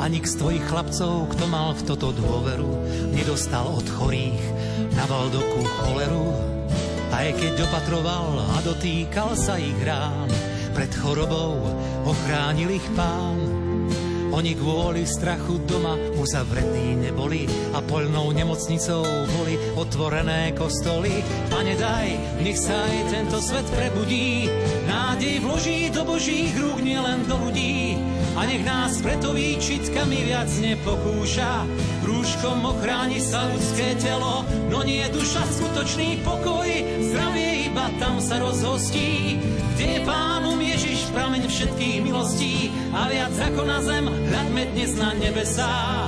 Ani 0.00 0.24
z 0.24 0.32
tvojich 0.40 0.64
chlapcov, 0.64 1.28
kto 1.36 1.44
mal 1.52 1.76
v 1.76 1.84
toto 1.84 2.08
dôveru, 2.16 2.72
nedostal 3.12 3.68
od 3.68 3.84
chorých 3.84 4.40
na 4.96 5.04
Valdoku 5.04 5.60
choleru. 5.60 6.32
Aj 7.12 7.28
keď 7.36 7.68
opatroval 7.68 8.40
a 8.40 8.56
dotýkal 8.64 9.36
sa 9.36 9.60
ich 9.60 9.76
rán, 9.84 10.32
pred 10.72 10.88
chorobou 10.96 11.60
ochránil 12.08 12.72
ich 12.72 12.88
pán. 12.96 13.36
Oni 14.30 14.56
kvôli 14.56 15.04
strachu 15.04 15.60
doma 15.68 15.98
uzavretí 16.16 16.96
neboli 16.96 17.44
a 17.76 17.82
poľnou 17.84 18.30
nemocnicou 18.32 19.04
boli 19.36 19.58
otvorené 19.76 20.56
kostoly. 20.56 21.20
Pane 21.52 21.74
daj, 21.76 22.40
nech 22.40 22.56
sa 22.56 22.78
aj 22.78 22.98
tento 23.10 23.36
svet 23.42 23.66
prebudí, 23.74 24.48
nádej 24.88 25.44
vloží 25.44 25.92
do 25.92 26.08
Božích 26.08 26.54
rúk, 26.56 26.78
nielen 26.78 27.26
do 27.26 27.36
ľudí. 27.36 27.98
A 28.38 28.46
nech 28.46 28.62
nás 28.62 29.02
preto 29.02 29.34
výčitkami 29.34 30.22
viac 30.30 30.46
nepokúša, 30.62 31.66
rúškom 32.06 32.62
ochráni 32.62 33.18
sa 33.18 33.50
ľudské 33.50 33.98
telo, 33.98 34.46
no 34.70 34.86
nie 34.86 35.02
duša 35.10 35.42
skutočný 35.50 36.22
pokoj, 36.22 36.68
zdravie 37.10 37.72
iba 37.72 37.90
tam 37.98 38.22
sa 38.22 38.38
rozhostí. 38.38 39.36
Kde 39.74 39.86
je 39.98 40.00
pánom 40.06 40.58
Ježiš, 40.60 41.10
prameň 41.10 41.50
všetkých 41.50 41.98
milostí 42.06 42.70
a 42.94 43.10
viac 43.10 43.34
ako 43.34 43.62
na 43.66 43.78
zem, 43.82 44.06
hľadme 44.06 44.62
dnes 44.76 44.92
na 44.94 45.10
nebesá. 45.18 46.06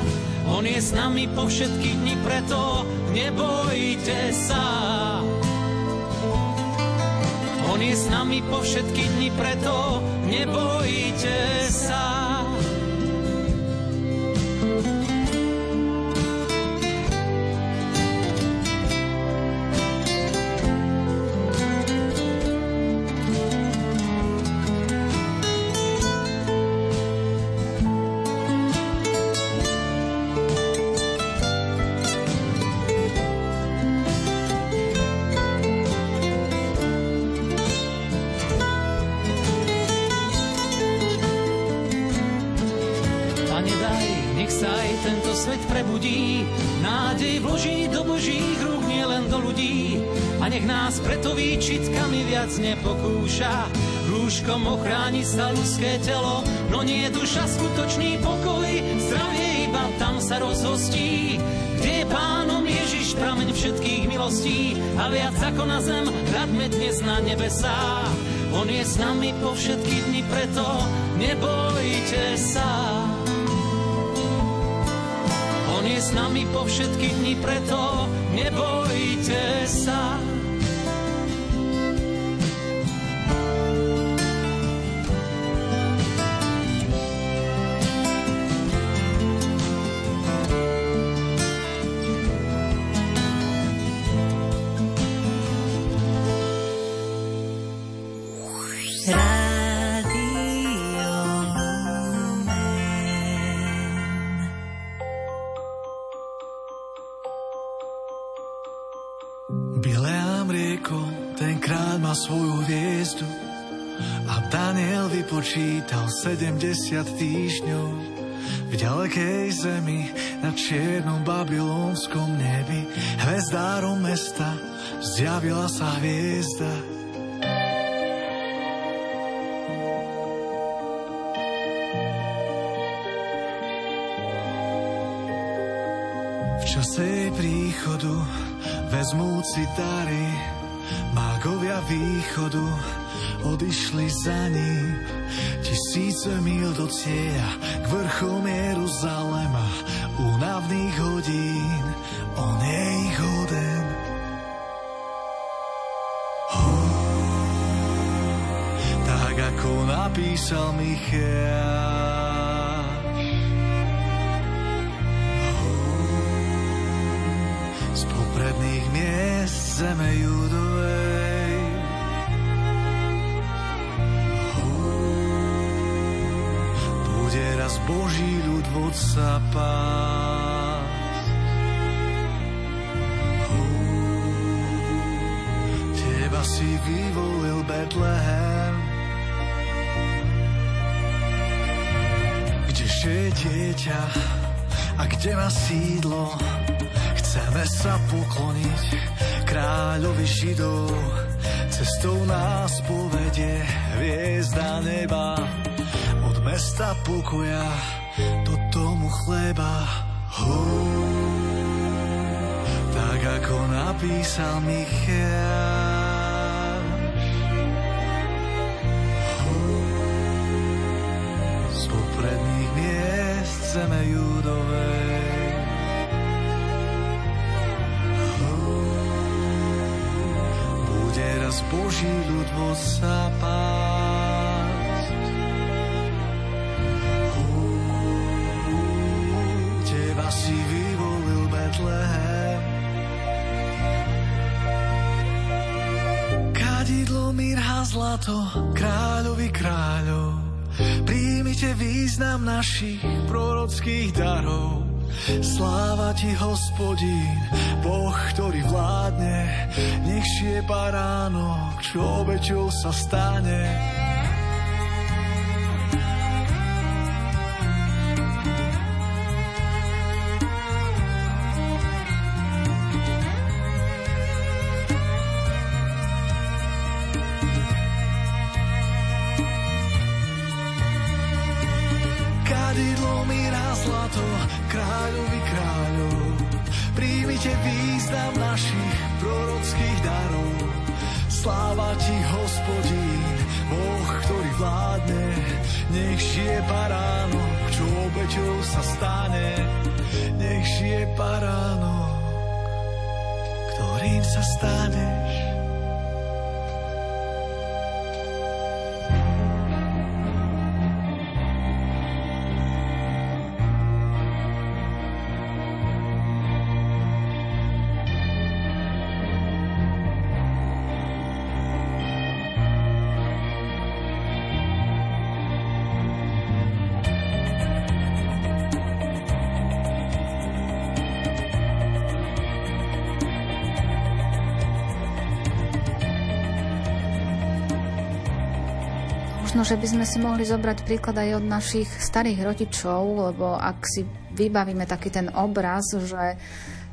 On 0.53 0.63
je 0.63 0.79
s 0.79 0.93
nami 0.95 1.27
po 1.33 1.49
všetky 1.49 1.91
dni, 2.03 2.15
preto 2.23 2.87
nebojte 3.15 4.31
sa. 4.31 5.02
Je 7.83 7.99
s 7.99 8.07
nami 8.07 8.39
po 8.47 8.63
všetky 8.63 9.11
dni, 9.19 9.35
preto 9.35 9.99
nebojte 10.31 11.67
sa. 11.67 12.22
Rúškom 54.43 54.75
ochráni 54.75 55.23
sa 55.23 55.55
ľudské 55.55 56.03
telo, 56.03 56.43
no 56.67 56.83
nie 56.83 57.07
je 57.07 57.15
duša 57.15 57.47
skutočný 57.47 58.19
pokoj, 58.27 58.67
zdravie 58.99 59.71
iba 59.71 59.87
tam 60.03 60.19
sa 60.19 60.43
rozhostí. 60.43 61.39
Kde 61.79 62.03
je 62.03 62.05
pánom 62.11 62.67
Ježiš, 62.67 63.15
prameň 63.15 63.55
všetkých 63.55 64.11
milostí 64.11 64.75
a 64.99 65.15
viac 65.15 65.39
ako 65.39 65.63
na 65.63 65.79
zem, 65.79 66.11
hľadme 66.11 66.67
dnes 66.75 66.99
na 67.07 67.23
nebesá. 67.23 68.03
On 68.59 68.67
je 68.67 68.83
s 68.83 68.99
nami 68.99 69.31
po 69.39 69.55
všetky 69.55 70.11
dni, 70.11 70.27
preto 70.27 70.67
nebojte 71.23 72.35
sa. 72.35 72.67
On 75.71 75.87
je 75.87 76.03
s 76.03 76.11
nami 76.19 76.51
po 76.51 76.67
všetky 76.67 77.15
dni, 77.15 77.39
preto 77.39 78.11
nebojte 78.35 79.52
Vypočítal 115.43 116.07
70 116.07 117.19
týždňov 117.19 117.91
v 118.71 118.75
ďalekej 118.79 119.51
zemi 119.51 120.07
na 120.39 120.55
čiernom 120.55 121.27
babylonskom 121.27 122.39
nebi 122.39 122.87
hvezdárom 123.27 123.99
mesta 124.07 124.55
zjavila 125.03 125.67
sa 125.67 125.99
hviezda. 125.99 126.71
V 136.55 136.65
čase 136.71 137.03
jej 137.03 137.31
príchodu 137.35 138.15
vezmú 138.95 139.43
citary, 139.59 140.27
mágovia 141.11 141.83
východu 141.91 142.63
odišli 143.43 144.07
za 144.07 144.47
ním. 144.47 145.12
Tisíce 145.73 146.29
mil 146.45 146.69
do 146.77 146.85
cieľa 146.85 147.49
k 147.81 147.85
vrchom 147.89 148.45
Jeruzalema, 148.45 149.65
únavných 150.21 150.97
hodín, 151.01 151.85
on 152.37 152.61
je 152.61 152.85
ich 153.09 153.17
hoden. 153.17 153.85
Ho, 156.53 156.77
tak 159.09 159.33
ako 159.33 159.89
napísal 159.89 160.77
Micheáš. 160.77 161.33
z 167.97 168.03
popredných 168.13 168.87
miest 168.93 169.81
zeme 169.81 170.21
judovej. 170.21 170.72
Bude 177.63 177.71
raz 177.71 177.79
Boží 177.87 178.43
ľud 178.43 178.67
vodca 178.75 179.39
pás. 179.55 180.83
Teba 185.95 186.43
si 186.43 186.67
vyvolil 186.83 187.63
Betlehem, 187.63 188.75
kde 192.67 192.83
Najkrajšie 192.83 193.31
dieťa, 193.31 194.01
a 194.99 195.03
kde 195.07 195.31
má 195.39 195.47
sídlo? 195.47 196.35
Chceme 197.15 197.63
sa 197.63 197.95
pokloniť 198.11 198.83
kráľovi 199.47 200.27
Židov. 200.27 200.91
Cestou 201.71 202.27
nás 202.27 202.83
povedie 202.91 203.63
hviezda 203.95 204.83
neba. 204.83 205.62
Mesta 206.53 206.93
pokoja 207.09 207.65
do 208.45 208.53
domu 208.69 209.09
chleba. 209.09 209.89
Hú, 210.37 210.61
tak 212.93 213.41
ako 213.41 213.57
napísal 213.73 214.61
Michal. 214.61 215.25
Hú, 219.41 219.65
z 221.73 221.83
popredných 221.89 222.71
miest 222.77 223.73
zeme 223.73 224.13
judovej. 224.13 225.57
Bude 230.85 231.29
raz 231.49 231.65
Boží 231.73 232.13
ľud 232.29 232.49
vo 232.61 232.77
sa 232.77 233.33
zlato, 248.23 248.39
kráľovi 248.79 249.49
kráľov. 249.51 250.31
Príjmite 251.03 251.75
význam 251.75 252.47
našich 252.47 253.03
prorockých 253.27 254.15
darov. 254.15 254.87
Sláva 255.43 256.15
ti, 256.17 256.33
hospodín, 256.39 257.37
Boh, 257.85 258.15
ktorý 258.33 258.65
vládne, 258.65 259.69
nech 260.09 260.27
šie 260.39 260.65
baránok, 260.65 261.83
čo 261.85 262.01
obeťou 262.25 262.73
sa 262.73 262.91
stane. 262.95 263.92
Možno, 339.63 339.79
že 339.79 339.83
by 339.87 339.95
sme 339.95 340.07
si 340.11 340.19
mohli 340.19 340.43
zobrať 340.43 340.83
príklad 340.83 341.23
aj 341.23 341.39
od 341.39 341.47
našich 341.47 341.87
starých 341.87 342.51
rodičov, 342.51 343.31
lebo 343.31 343.55
ak 343.55 343.87
si 343.87 344.03
vybavíme 344.35 344.83
taký 344.91 345.15
ten 345.15 345.31
obraz, 345.31 345.87
že 346.03 346.35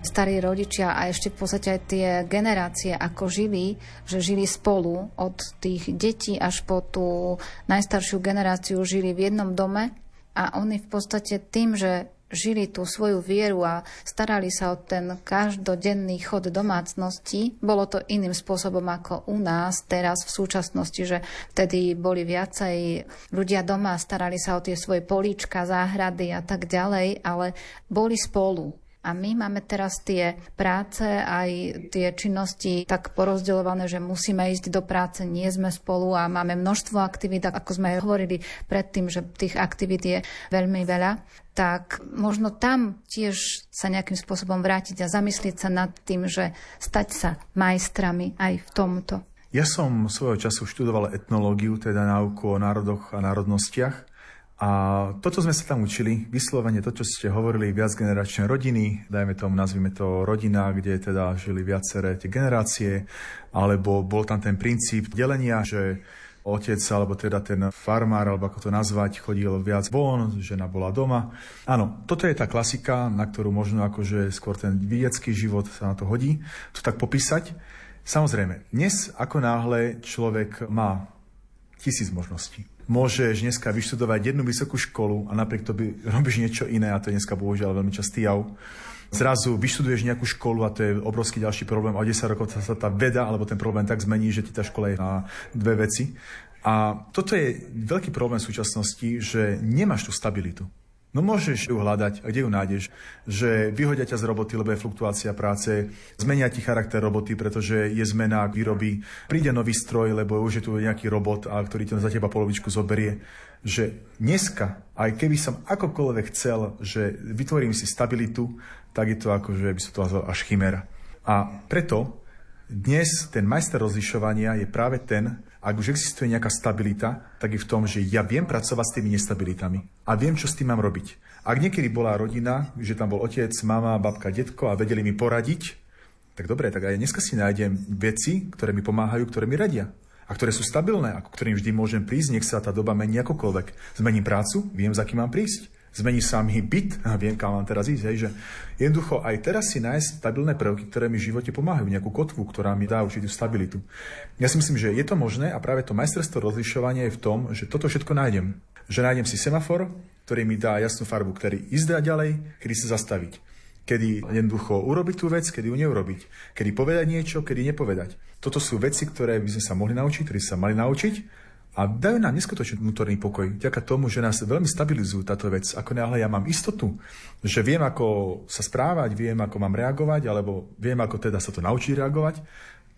starí 0.05 0.37
rodičia 0.37 0.93
a 0.93 1.09
ešte 1.09 1.33
v 1.33 1.37
podstate 1.41 1.73
aj 1.73 1.81
tie 1.89 2.07
generácie, 2.29 2.93
ako 2.93 3.25
žili, 3.25 3.73
že 4.05 4.21
žili 4.21 4.45
spolu 4.45 5.01
od 5.17 5.41
tých 5.57 5.97
detí 5.97 6.37
až 6.37 6.61
po 6.61 6.85
tú 6.85 7.41
najstaršiu 7.65 8.21
generáciu, 8.21 8.85
žili 8.85 9.17
v 9.17 9.33
jednom 9.33 9.57
dome 9.57 9.89
a 10.37 10.61
oni 10.61 10.77
v 10.77 10.87
podstate 10.93 11.41
tým, 11.41 11.73
že 11.73 12.05
žili 12.29 12.69
tú 12.69 12.85
svoju 12.85 13.19
vieru 13.19 13.65
a 13.65 13.81
starali 14.05 14.53
sa 14.53 14.73
o 14.73 14.77
ten 14.77 15.17
každodenný 15.21 16.21
chod 16.21 16.49
domácnosti. 16.53 17.57
Bolo 17.59 17.89
to 17.89 17.99
iným 18.05 18.33
spôsobom 18.33 18.85
ako 18.85 19.29
u 19.29 19.37
nás 19.41 19.83
teraz 19.89 20.23
v 20.25 20.31
súčasnosti, 20.31 21.01
že 21.01 21.25
vtedy 21.53 21.97
boli 21.97 22.23
viacej 22.23 23.05
ľudia 23.33 23.65
doma, 23.65 23.97
starali 23.97 24.37
sa 24.37 24.57
o 24.57 24.63
tie 24.63 24.77
svoje 24.77 25.01
políčka, 25.01 25.65
záhrady 25.65 26.31
a 26.31 26.41
tak 26.45 26.69
ďalej, 26.69 27.25
ale 27.25 27.57
boli 27.89 28.15
spolu. 28.15 28.88
A 28.99 29.15
my 29.15 29.31
máme 29.31 29.63
teraz 29.63 30.03
tie 30.03 30.35
práce, 30.59 31.07
aj 31.07 31.49
tie 31.87 32.11
činnosti 32.11 32.83
tak 32.83 33.15
porozdeľované, 33.15 33.87
že 33.87 34.03
musíme 34.03 34.51
ísť 34.51 34.67
do 34.67 34.83
práce, 34.83 35.23
nie 35.23 35.47
sme 35.47 35.71
spolu 35.71 36.19
a 36.19 36.27
máme 36.27 36.59
množstvo 36.59 36.99
aktivít, 36.99 37.47
ako 37.47 37.79
sme 37.79 37.95
hovorili 38.03 38.43
predtým, 38.67 39.07
že 39.07 39.23
tých 39.23 39.55
aktivít 39.55 40.03
je 40.03 40.17
veľmi 40.51 40.83
veľa 40.83 41.11
tak 41.59 41.99
možno 42.15 42.55
tam 42.55 43.03
tiež 43.11 43.67
sa 43.67 43.91
nejakým 43.91 44.15
spôsobom 44.15 44.63
vrátiť 44.63 45.03
a 45.03 45.11
zamyslieť 45.11 45.55
sa 45.59 45.67
nad 45.67 45.91
tým, 46.07 46.23
že 46.23 46.55
stať 46.79 47.07
sa 47.11 47.29
majstrami 47.51 48.39
aj 48.39 48.63
v 48.63 48.69
tomto. 48.71 49.15
Ja 49.51 49.67
som 49.67 50.07
svojho 50.07 50.39
času 50.39 50.63
študoval 50.63 51.11
etnológiu, 51.11 51.75
teda 51.75 52.07
náuku 52.07 52.53
o 52.53 52.61
národoch 52.61 53.11
a 53.11 53.19
národnostiach. 53.19 54.07
A 54.59 54.69
toto 55.23 55.39
sme 55.39 55.55
sa 55.55 55.63
tam 55.63 55.87
učili, 55.87 56.27
vyslovene 56.27 56.83
to, 56.83 56.91
čo 56.91 57.07
ste 57.07 57.31
hovorili, 57.31 57.71
viacgeneračné 57.71 58.43
rodiny, 58.43 59.07
dajme 59.07 59.31
tomu, 59.31 59.55
nazvime 59.55 59.95
to 59.95 60.27
rodina, 60.27 60.67
kde 60.75 60.99
teda 60.99 61.31
žili 61.39 61.63
viaceré 61.63 62.19
tie 62.19 62.27
generácie, 62.27 63.07
alebo 63.55 64.03
bol 64.03 64.27
tam 64.27 64.43
ten 64.43 64.59
princíp 64.59 65.15
delenia, 65.15 65.63
že 65.63 66.03
otec, 66.43 66.75
alebo 66.91 67.15
teda 67.15 67.39
ten 67.39 67.71
farmár, 67.71 68.35
alebo 68.35 68.51
ako 68.51 68.67
to 68.67 68.69
nazvať, 68.71 69.23
chodil 69.23 69.63
viac 69.63 69.87
von, 69.87 70.43
žena 70.43 70.67
bola 70.67 70.91
doma. 70.91 71.31
Áno, 71.63 72.03
toto 72.03 72.27
je 72.27 72.35
tá 72.35 72.43
klasika, 72.43 73.07
na 73.07 73.31
ktorú 73.31 73.55
možno 73.55 73.87
akože 73.87 74.27
skôr 74.27 74.59
ten 74.59 74.75
vidiecký 74.75 75.31
život 75.31 75.71
sa 75.71 75.91
na 75.91 75.95
to 75.95 76.03
hodí, 76.03 76.43
to 76.75 76.83
tak 76.83 76.99
popísať. 76.99 77.55
Samozrejme, 78.03 78.75
dnes 78.75 79.07
ako 79.15 79.39
náhle 79.39 80.03
človek 80.03 80.67
má 80.67 81.07
tisíc 81.79 82.11
možností. 82.11 82.67
Môžeš 82.89 83.45
dneska 83.45 83.69
vyštudovať 83.69 84.33
jednu 84.33 84.41
vysokú 84.41 84.75
školu 84.75 85.29
a 85.29 85.37
napriek 85.37 85.61
to 85.61 85.77
by 85.77 85.93
robíš 86.17 86.41
niečo 86.41 86.65
iné 86.65 86.89
a 86.89 86.97
to 86.97 87.13
je 87.13 87.21
dneska 87.21 87.37
bohužiaľ 87.37 87.77
veľmi 87.77 87.93
častý 87.93 88.25
jav 88.25 88.49
zrazu 89.09 89.57
vyštuduješ 89.57 90.05
nejakú 90.05 90.25
školu 90.25 90.65
a 90.65 90.73
to 90.73 90.79
je 90.85 90.91
obrovský 91.01 91.41
ďalší 91.41 91.65
problém. 91.65 91.97
O 91.97 92.05
10 92.05 92.29
rokov 92.29 92.53
sa 92.53 92.77
tá 92.77 92.89
veda 92.93 93.25
alebo 93.25 93.45
ten 93.45 93.57
problém 93.57 93.85
tak 93.85 94.01
zmení, 94.01 94.29
že 94.29 94.45
ti 94.45 94.53
tá 94.53 94.61
škola 94.61 94.93
je 94.93 94.97
na 95.01 95.11
dve 95.53 95.85
veci. 95.85 96.13
A 96.61 96.93
toto 97.15 97.33
je 97.33 97.55
veľký 97.73 98.11
problém 98.11 98.37
v 98.37 98.47
súčasnosti, 98.51 99.09
že 99.23 99.57
nemáš 99.63 100.05
tú 100.05 100.11
stabilitu. 100.13 100.67
No 101.09 101.25
môžeš 101.25 101.73
ju 101.73 101.81
hľadať, 101.81 102.21
kde 102.21 102.45
ju 102.45 102.49
nájdeš, 102.53 102.83
že 103.25 103.73
vyhodia 103.73 104.05
ťa 104.05 104.21
z 104.21 104.27
roboty, 104.29 104.53
lebo 104.53 104.69
je 104.69 104.77
fluktuácia 104.77 105.33
práce, 105.33 105.89
zmenia 106.21 106.53
ti 106.53 106.61
charakter 106.61 107.01
roboty, 107.01 107.33
pretože 107.33 107.89
je 107.89 108.05
zmena 108.05 108.45
výroby, 108.45 109.01
príde 109.25 109.49
nový 109.49 109.73
stroj, 109.73 110.13
lebo 110.13 110.37
už 110.37 110.61
je 110.61 110.63
tu 110.69 110.77
nejaký 110.77 111.09
robot, 111.09 111.49
a 111.49 111.65
ktorý 111.65 111.89
ťa 111.89 112.05
za 112.05 112.13
teba 112.13 112.29
polovičku 112.29 112.69
zoberie. 112.69 113.25
Že 113.65 114.05
dneska, 114.21 114.85
aj 114.93 115.17
keby 115.17 115.37
som 115.41 115.65
akokoľvek 115.65 116.25
chcel, 116.29 116.77
že 116.85 117.17
vytvorím 117.17 117.73
si 117.73 117.89
stabilitu, 117.89 118.45
tak 118.93 119.09
je 119.09 119.17
to 119.17 119.33
ako, 119.33 119.57
že 119.57 119.73
by 119.73 119.81
sa 119.81 119.89
to 119.89 120.03
nazval 120.05 120.23
až 120.29 120.39
chimera. 120.45 120.85
A 121.25 121.65
preto 121.65 122.21
dnes 122.69 123.25
ten 123.33 123.49
majster 123.49 123.81
rozlišovania 123.81 124.61
je 124.61 124.69
práve 124.69 125.01
ten, 125.01 125.41
ak 125.59 125.75
už 125.75 125.91
existuje 125.91 126.31
nejaká 126.31 126.47
stabilita, 126.47 127.35
tak 127.39 127.51
je 127.55 127.59
v 127.59 127.67
tom, 127.67 127.83
že 127.83 127.99
ja 127.99 128.23
viem 128.23 128.47
pracovať 128.47 128.85
s 128.87 128.95
tými 128.95 129.11
nestabilitami 129.11 129.79
a 130.07 130.15
viem, 130.15 130.39
čo 130.39 130.47
s 130.47 130.55
tým 130.55 130.71
mám 130.71 130.79
robiť. 130.79 131.19
Ak 131.43 131.59
niekedy 131.59 131.91
bola 131.91 132.15
rodina, 132.15 132.71
že 132.79 132.95
tam 132.95 133.11
bol 133.11 133.23
otec, 133.23 133.51
mama, 133.67 133.99
babka, 133.99 134.31
detko 134.31 134.71
a 134.71 134.79
vedeli 134.79 135.03
mi 135.03 135.11
poradiť, 135.11 135.75
tak 136.39 136.47
dobre, 136.47 136.71
tak 136.71 136.87
aj 136.87 136.95
dneska 136.95 137.19
si 137.19 137.35
nájdem 137.35 137.75
veci, 137.99 138.47
ktoré 138.47 138.71
mi 138.71 138.79
pomáhajú, 138.79 139.27
ktoré 139.27 139.43
mi 139.43 139.59
radia 139.59 139.91
a 140.29 140.31
ktoré 140.31 140.55
sú 140.55 140.63
stabilné, 140.63 141.19
ako 141.19 141.35
ktorým 141.35 141.59
vždy 141.59 141.71
môžem 141.75 142.03
prísť, 142.07 142.39
nech 142.39 142.47
sa 142.47 142.63
tá 142.63 142.71
doba 142.71 142.95
mení 142.95 143.19
akokoľvek. 143.19 143.99
Zmením 143.99 144.23
prácu, 144.23 144.63
viem, 144.71 144.95
za 144.95 145.03
kým 145.03 145.19
mám 145.19 145.33
prísť 145.33 145.78
zmení 145.93 146.21
sa 146.21 146.43
mi 146.45 146.61
byt 146.61 147.01
viem, 147.17 147.35
kam 147.35 147.57
mám 147.57 147.65
teraz 147.65 147.89
ísť. 147.89 148.03
Hej, 148.09 148.17
že 148.17 148.29
jednoducho 148.77 149.21
aj 149.25 149.35
teraz 149.41 149.73
si 149.73 149.81
nájsť 149.81 150.21
stabilné 150.21 150.53
prvky, 150.55 150.87
ktoré 150.89 151.09
mi 151.09 151.17
v 151.17 151.33
živote 151.33 151.49
pomáhajú, 151.49 151.89
nejakú 151.89 152.09
kotvu, 152.13 152.45
ktorá 152.45 152.73
mi 152.77 152.85
dá 152.85 153.01
určitú 153.01 153.27
stabilitu. 153.27 153.81
Ja 154.37 154.47
si 154.47 154.61
myslím, 154.61 154.77
že 154.77 154.93
je 154.93 155.03
to 155.05 155.17
možné 155.17 155.49
a 155.49 155.57
práve 155.57 155.83
to 155.83 155.97
majstrovstvo 155.97 156.39
rozlišovania 156.43 157.09
je 157.09 157.15
v 157.15 157.21
tom, 157.21 157.39
že 157.51 157.65
toto 157.65 157.89
všetko 157.89 158.13
nájdem. 158.13 158.57
Že 158.89 159.05
nájdem 159.05 159.25
si 159.29 159.37
semafor, 159.37 159.89
ktorý 160.25 160.45
mi 160.45 160.57
dá 160.57 160.77
jasnú 160.81 161.09
farbu, 161.09 161.33
ktorý 161.33 161.69
ísť 161.73 162.01
ďalej, 162.05 162.61
kedy 162.61 162.73
sa 162.73 162.97
zastaviť. 162.97 163.41
Kedy 163.89 164.21
jednoducho 164.29 164.77
urobiť 164.85 165.15
tú 165.17 165.33
vec, 165.33 165.49
kedy 165.49 165.73
ju 165.73 165.75
neurobiť. 165.81 166.53
Kedy 166.53 166.69
povedať 166.77 167.09
niečo, 167.09 167.41
kedy 167.41 167.73
nepovedať. 167.73 168.13
Toto 168.37 168.61
sú 168.61 168.77
veci, 168.77 169.09
ktoré 169.09 169.41
by 169.41 169.49
sme 169.49 169.63
sa 169.65 169.73
mohli 169.73 169.97
naučiť, 169.97 170.29
ktoré 170.29 170.37
sa 170.37 170.53
mali 170.53 170.77
naučiť 170.77 171.38
a 171.79 171.87
dajú 171.87 172.19
nám 172.19 172.35
neskutočný 172.35 172.83
vnútorný 172.83 173.15
pokoj. 173.15 173.55
Vďaka 173.55 173.79
tomu, 173.87 174.11
že 174.11 174.19
nás 174.19 174.43
veľmi 174.43 174.67
stabilizujú 174.67 175.23
táto 175.23 175.47
vec. 175.47 175.71
Ako 175.71 175.95
náhle 175.95 176.19
ja 176.19 176.27
mám 176.27 176.43
istotu, 176.43 176.99
že 177.39 177.63
viem, 177.63 177.79
ako 177.79 178.43
sa 178.51 178.59
správať, 178.59 179.15
viem, 179.15 179.39
ako 179.39 179.63
mám 179.63 179.71
reagovať, 179.79 180.27
alebo 180.27 180.75
viem, 180.75 180.99
ako 180.99 181.15
teda 181.15 181.39
sa 181.39 181.55
to 181.55 181.63
naučiť 181.63 182.03
reagovať, 182.03 182.43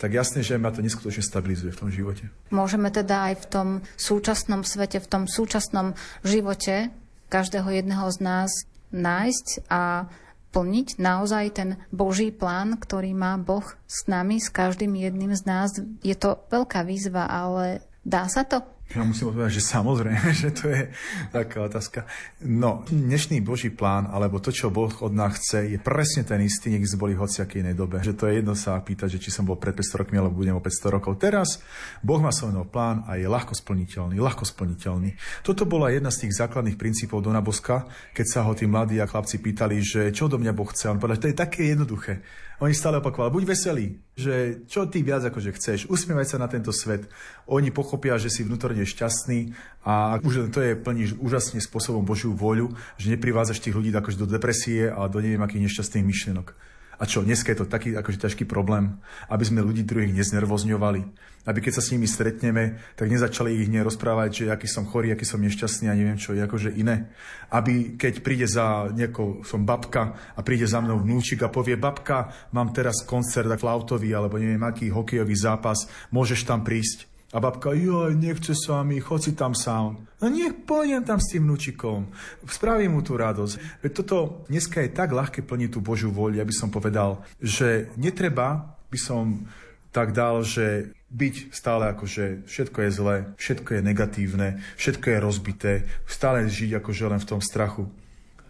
tak 0.01 0.17
jasne, 0.17 0.41
že 0.41 0.57
ma 0.57 0.73
to 0.73 0.81
neskutočne 0.81 1.21
stabilizuje 1.21 1.69
v 1.69 1.77
tom 1.77 1.93
živote. 1.93 2.25
Môžeme 2.49 2.89
teda 2.89 3.29
aj 3.29 3.33
v 3.37 3.45
tom 3.53 3.67
súčasnom 4.01 4.65
svete, 4.65 4.97
v 4.97 5.05
tom 5.13 5.23
súčasnom 5.29 5.93
živote 6.25 6.89
každého 7.29 7.69
jedného 7.69 8.09
z 8.09 8.17
nás 8.17 8.49
nájsť 8.89 9.69
a 9.69 10.09
plniť 10.57 10.97
naozaj 10.97 11.45
ten 11.53 11.69
Boží 11.93 12.33
plán, 12.33 12.81
ktorý 12.81 13.13
má 13.13 13.37
Boh 13.37 13.63
s 13.85 14.09
nami, 14.09 14.41
s 14.41 14.49
každým 14.49 14.97
jedným 14.97 15.37
z 15.37 15.45
nás. 15.45 15.69
Je 16.01 16.17
to 16.17 16.41
veľká 16.49 16.81
výzva, 16.81 17.29
ale 17.29 17.85
Dá 18.01 18.25
sa 18.25 18.41
to? 18.49 18.65
Ja 18.91 19.07
musím 19.07 19.31
povedať, 19.31 19.61
že 19.61 19.71
samozrejme, 19.71 20.35
že 20.43 20.49
to 20.51 20.67
je 20.67 20.91
taká 21.31 21.63
otázka. 21.63 22.03
No, 22.43 22.83
dnešný 22.89 23.39
Boží 23.39 23.71
plán, 23.71 24.09
alebo 24.11 24.43
to, 24.43 24.51
čo 24.51 24.67
Boh 24.67 24.91
od 24.91 25.13
nás 25.15 25.39
chce, 25.39 25.69
je 25.71 25.79
presne 25.79 26.27
ten 26.27 26.43
istý, 26.43 26.75
nech 26.75 26.83
sme 26.83 27.07
boli 27.07 27.13
v 27.15 27.23
hociakej 27.23 27.63
inej 27.63 27.79
dobe. 27.79 28.03
Že 28.03 28.17
to 28.17 28.23
je 28.27 28.33
jedno 28.41 28.57
sa 28.57 28.75
pýtať, 28.81 29.15
že 29.15 29.21
či 29.23 29.29
som 29.31 29.47
bol 29.47 29.55
pred 29.55 29.71
500 29.71 30.01
rokmi, 30.01 30.19
alebo 30.19 30.35
budem 30.35 30.57
o 30.57 30.65
500 30.65 30.95
rokov. 30.97 31.23
Teraz 31.23 31.63
Boh 32.03 32.19
má 32.19 32.35
svoj 32.35 32.67
plán 32.67 33.07
a 33.07 33.15
je 33.15 33.31
ľahko 33.31 33.55
splniteľný, 33.55 34.19
ľahko 34.19 34.43
splniteľný. 34.43 35.15
Toto 35.45 35.63
bola 35.63 35.93
jedna 35.93 36.11
z 36.11 36.27
tých 36.27 36.41
základných 36.43 36.75
princípov 36.75 37.23
Dona 37.23 37.39
Boska, 37.39 37.87
keď 38.11 38.25
sa 38.27 38.39
ho 38.43 38.51
tí 38.51 38.67
mladí 38.67 38.99
a 38.99 39.07
chlapci 39.07 39.39
pýtali, 39.39 39.79
že 39.79 40.11
čo 40.11 40.27
do 40.27 40.35
mňa 40.35 40.51
Boh 40.51 40.67
chce. 40.67 40.91
On 40.91 40.99
povedal, 40.99 41.15
že 41.15 41.23
to 41.23 41.31
je 41.31 41.37
také 41.47 41.61
jednoduché. 41.71 42.19
Oni 42.61 42.77
stále 42.77 43.01
opakovali, 43.01 43.33
buď 43.33 43.43
veselý, 43.57 43.97
že 44.13 44.61
čo 44.69 44.85
ty 44.85 45.01
viac 45.01 45.25
akože 45.25 45.49
chceš, 45.57 45.79
usmievaj 45.89 46.29
sa 46.29 46.37
na 46.37 46.45
tento 46.45 46.69
svet. 46.69 47.09
Oni 47.49 47.73
pochopia, 47.73 48.21
že 48.21 48.29
si 48.29 48.45
vnútorne 48.45 48.85
šťastný 48.85 49.57
a 49.81 50.21
už 50.21 50.53
to 50.53 50.61
je 50.61 50.77
plníš 50.77 51.17
úžasne 51.17 51.57
spôsobom 51.57 52.05
Božiu 52.05 52.37
voľu, 52.37 52.69
že 53.01 53.17
neprivádzaš 53.17 53.65
tých 53.65 53.73
ľudí 53.73 53.89
akože 53.89 54.21
do 54.21 54.29
depresie 54.29 54.93
a 54.93 55.09
do 55.09 55.17
neviem 55.17 55.41
akých 55.41 55.73
nešťastných 55.73 56.05
myšlienok. 56.05 56.53
A 57.01 57.09
čo, 57.09 57.25
dneska 57.25 57.49
je 57.49 57.65
to 57.65 57.65
taký 57.65 57.97
akože 57.97 58.21
ťažký 58.21 58.45
problém, 58.45 59.01
aby 59.25 59.41
sme 59.41 59.65
ľudí 59.65 59.81
druhých 59.81 60.13
neznervozňovali. 60.13 61.01
Aby 61.49 61.59
keď 61.65 61.81
sa 61.81 61.83
s 61.83 61.97
nimi 61.97 62.05
stretneme, 62.05 62.77
tak 62.93 63.09
nezačali 63.09 63.57
ich 63.57 63.73
nerozprávať, 63.73 64.29
že 64.29 64.53
aký 64.53 64.69
som 64.69 64.85
chorý, 64.85 65.09
aký 65.09 65.25
som 65.25 65.41
nešťastný 65.41 65.89
a 65.89 65.97
neviem 65.97 66.21
čo, 66.21 66.37
je 66.37 66.45
akože 66.45 66.77
iné. 66.77 67.09
Aby 67.49 67.97
keď 67.97 68.21
príde 68.21 68.45
za 68.45 68.93
niekou, 68.93 69.41
som 69.41 69.65
babka 69.65 70.13
a 70.37 70.45
príde 70.45 70.69
za 70.69 70.77
mnou 70.77 71.01
vnúčik 71.01 71.41
a 71.41 71.49
povie, 71.49 71.73
babka, 71.73 72.29
mám 72.53 72.69
teraz 72.69 73.01
koncert 73.01 73.49
flautový 73.57 74.13
alebo 74.13 74.37
neviem 74.37 74.61
aký 74.61 74.93
hokejový 74.93 75.33
zápas, 75.33 75.89
môžeš 76.13 76.45
tam 76.45 76.61
prísť. 76.61 77.10
A 77.31 77.39
babka, 77.39 77.71
joj, 77.71 78.11
nechce 78.19 78.51
sa 78.51 78.83
mi, 78.83 78.99
chod 78.99 79.23
si 79.23 79.31
tam 79.31 79.55
sám. 79.55 80.03
No 80.19 80.27
nech 80.27 80.67
pôjdem 80.67 80.99
tam 81.07 81.15
s 81.15 81.31
tým 81.31 81.47
vnúčikom. 81.47 82.11
Spravím 82.43 82.99
mu 82.99 83.01
tú 83.07 83.15
radosť. 83.15 83.79
Veď 83.79 83.91
toto 84.03 84.43
dneska 84.51 84.83
je 84.83 84.91
tak 84.91 85.15
ľahké 85.15 85.39
plniť 85.47 85.69
tú 85.71 85.79
Božiu 85.79 86.11
voľu, 86.11 86.43
aby 86.43 86.51
som 86.51 86.67
povedal, 86.67 87.23
že 87.39 87.87
netreba 87.95 88.75
by 88.91 88.99
som 88.99 89.47
tak 89.95 90.11
dal, 90.11 90.43
že 90.43 90.91
byť 91.11 91.55
stále 91.55 91.91
ako, 91.91 92.03
že 92.07 92.43
všetko 92.47 92.77
je 92.83 92.91
zlé, 92.91 93.15
všetko 93.35 93.69
je 93.75 93.81
negatívne, 93.83 94.47
všetko 94.79 95.05
je 95.11 95.17
rozbité, 95.23 95.73
stále 96.07 96.47
žiť 96.47 96.83
ako, 96.83 96.89
že 96.91 97.09
len 97.11 97.19
v 97.19 97.29
tom 97.31 97.41
strachu. 97.43 97.87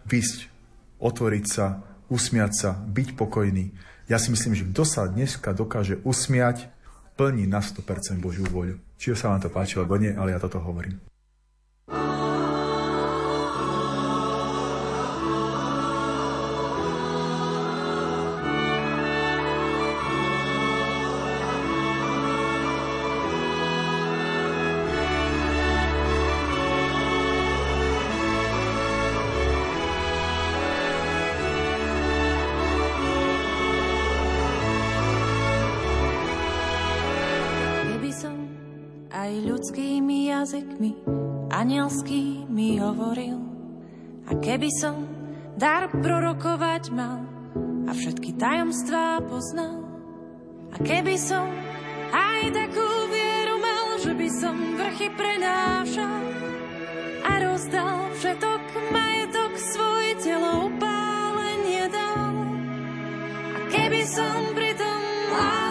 Vysť, 0.06 0.50
otvoriť 1.02 1.46
sa, 1.46 1.86
usmiať 2.10 2.52
sa, 2.54 2.70
byť 2.78 3.17
pokojný. 3.17 3.74
Ja 4.10 4.22
si 4.22 4.34
myslím, 4.34 4.54
že 4.58 4.70
kto 4.70 4.84
sa 4.86 5.10
dneska 5.10 5.54
dokáže 5.54 6.02
usmiať, 6.06 6.70
plní 7.21 7.45
na 7.45 7.62
100% 7.62 8.17
Božiu 8.17 8.49
voľu. 8.49 8.81
Či 8.97 9.13
sa 9.13 9.29
vám 9.29 9.45
to 9.45 9.53
páči, 9.53 9.77
alebo 9.77 9.93
nie, 10.01 10.10
ale 10.10 10.34
ja 10.34 10.41
toto 10.41 10.57
hovorím. 10.57 11.11
Keby 44.52 44.67
som 44.78 45.08
dar 45.56 45.88
prorokovať 45.89 46.91
mal 46.91 47.24
a 47.88 47.96
všetky 47.96 48.36
tajomstvá 48.36 49.24
poznal. 49.26 49.80
A 50.70 50.78
keby 50.82 51.15
som 51.15 51.48
aj 52.12 52.52
takú 52.52 52.88
vieru 53.08 53.56
mal, 53.63 53.88
že 54.04 54.12
by 54.12 54.28
som 54.28 54.56
vrchy 54.76 55.08
prenášal 55.15 56.24
a 57.24 57.32
rozdal 57.48 58.12
všetok 58.20 58.62
majetok 58.91 59.54
svoj 59.56 60.08
telo 60.20 60.67
upálenie 60.67 61.88
dal. 61.88 62.36
A 63.56 63.60
keby 63.72 64.04
som 64.04 64.52
pritom 64.52 65.02
lásky 65.32 65.70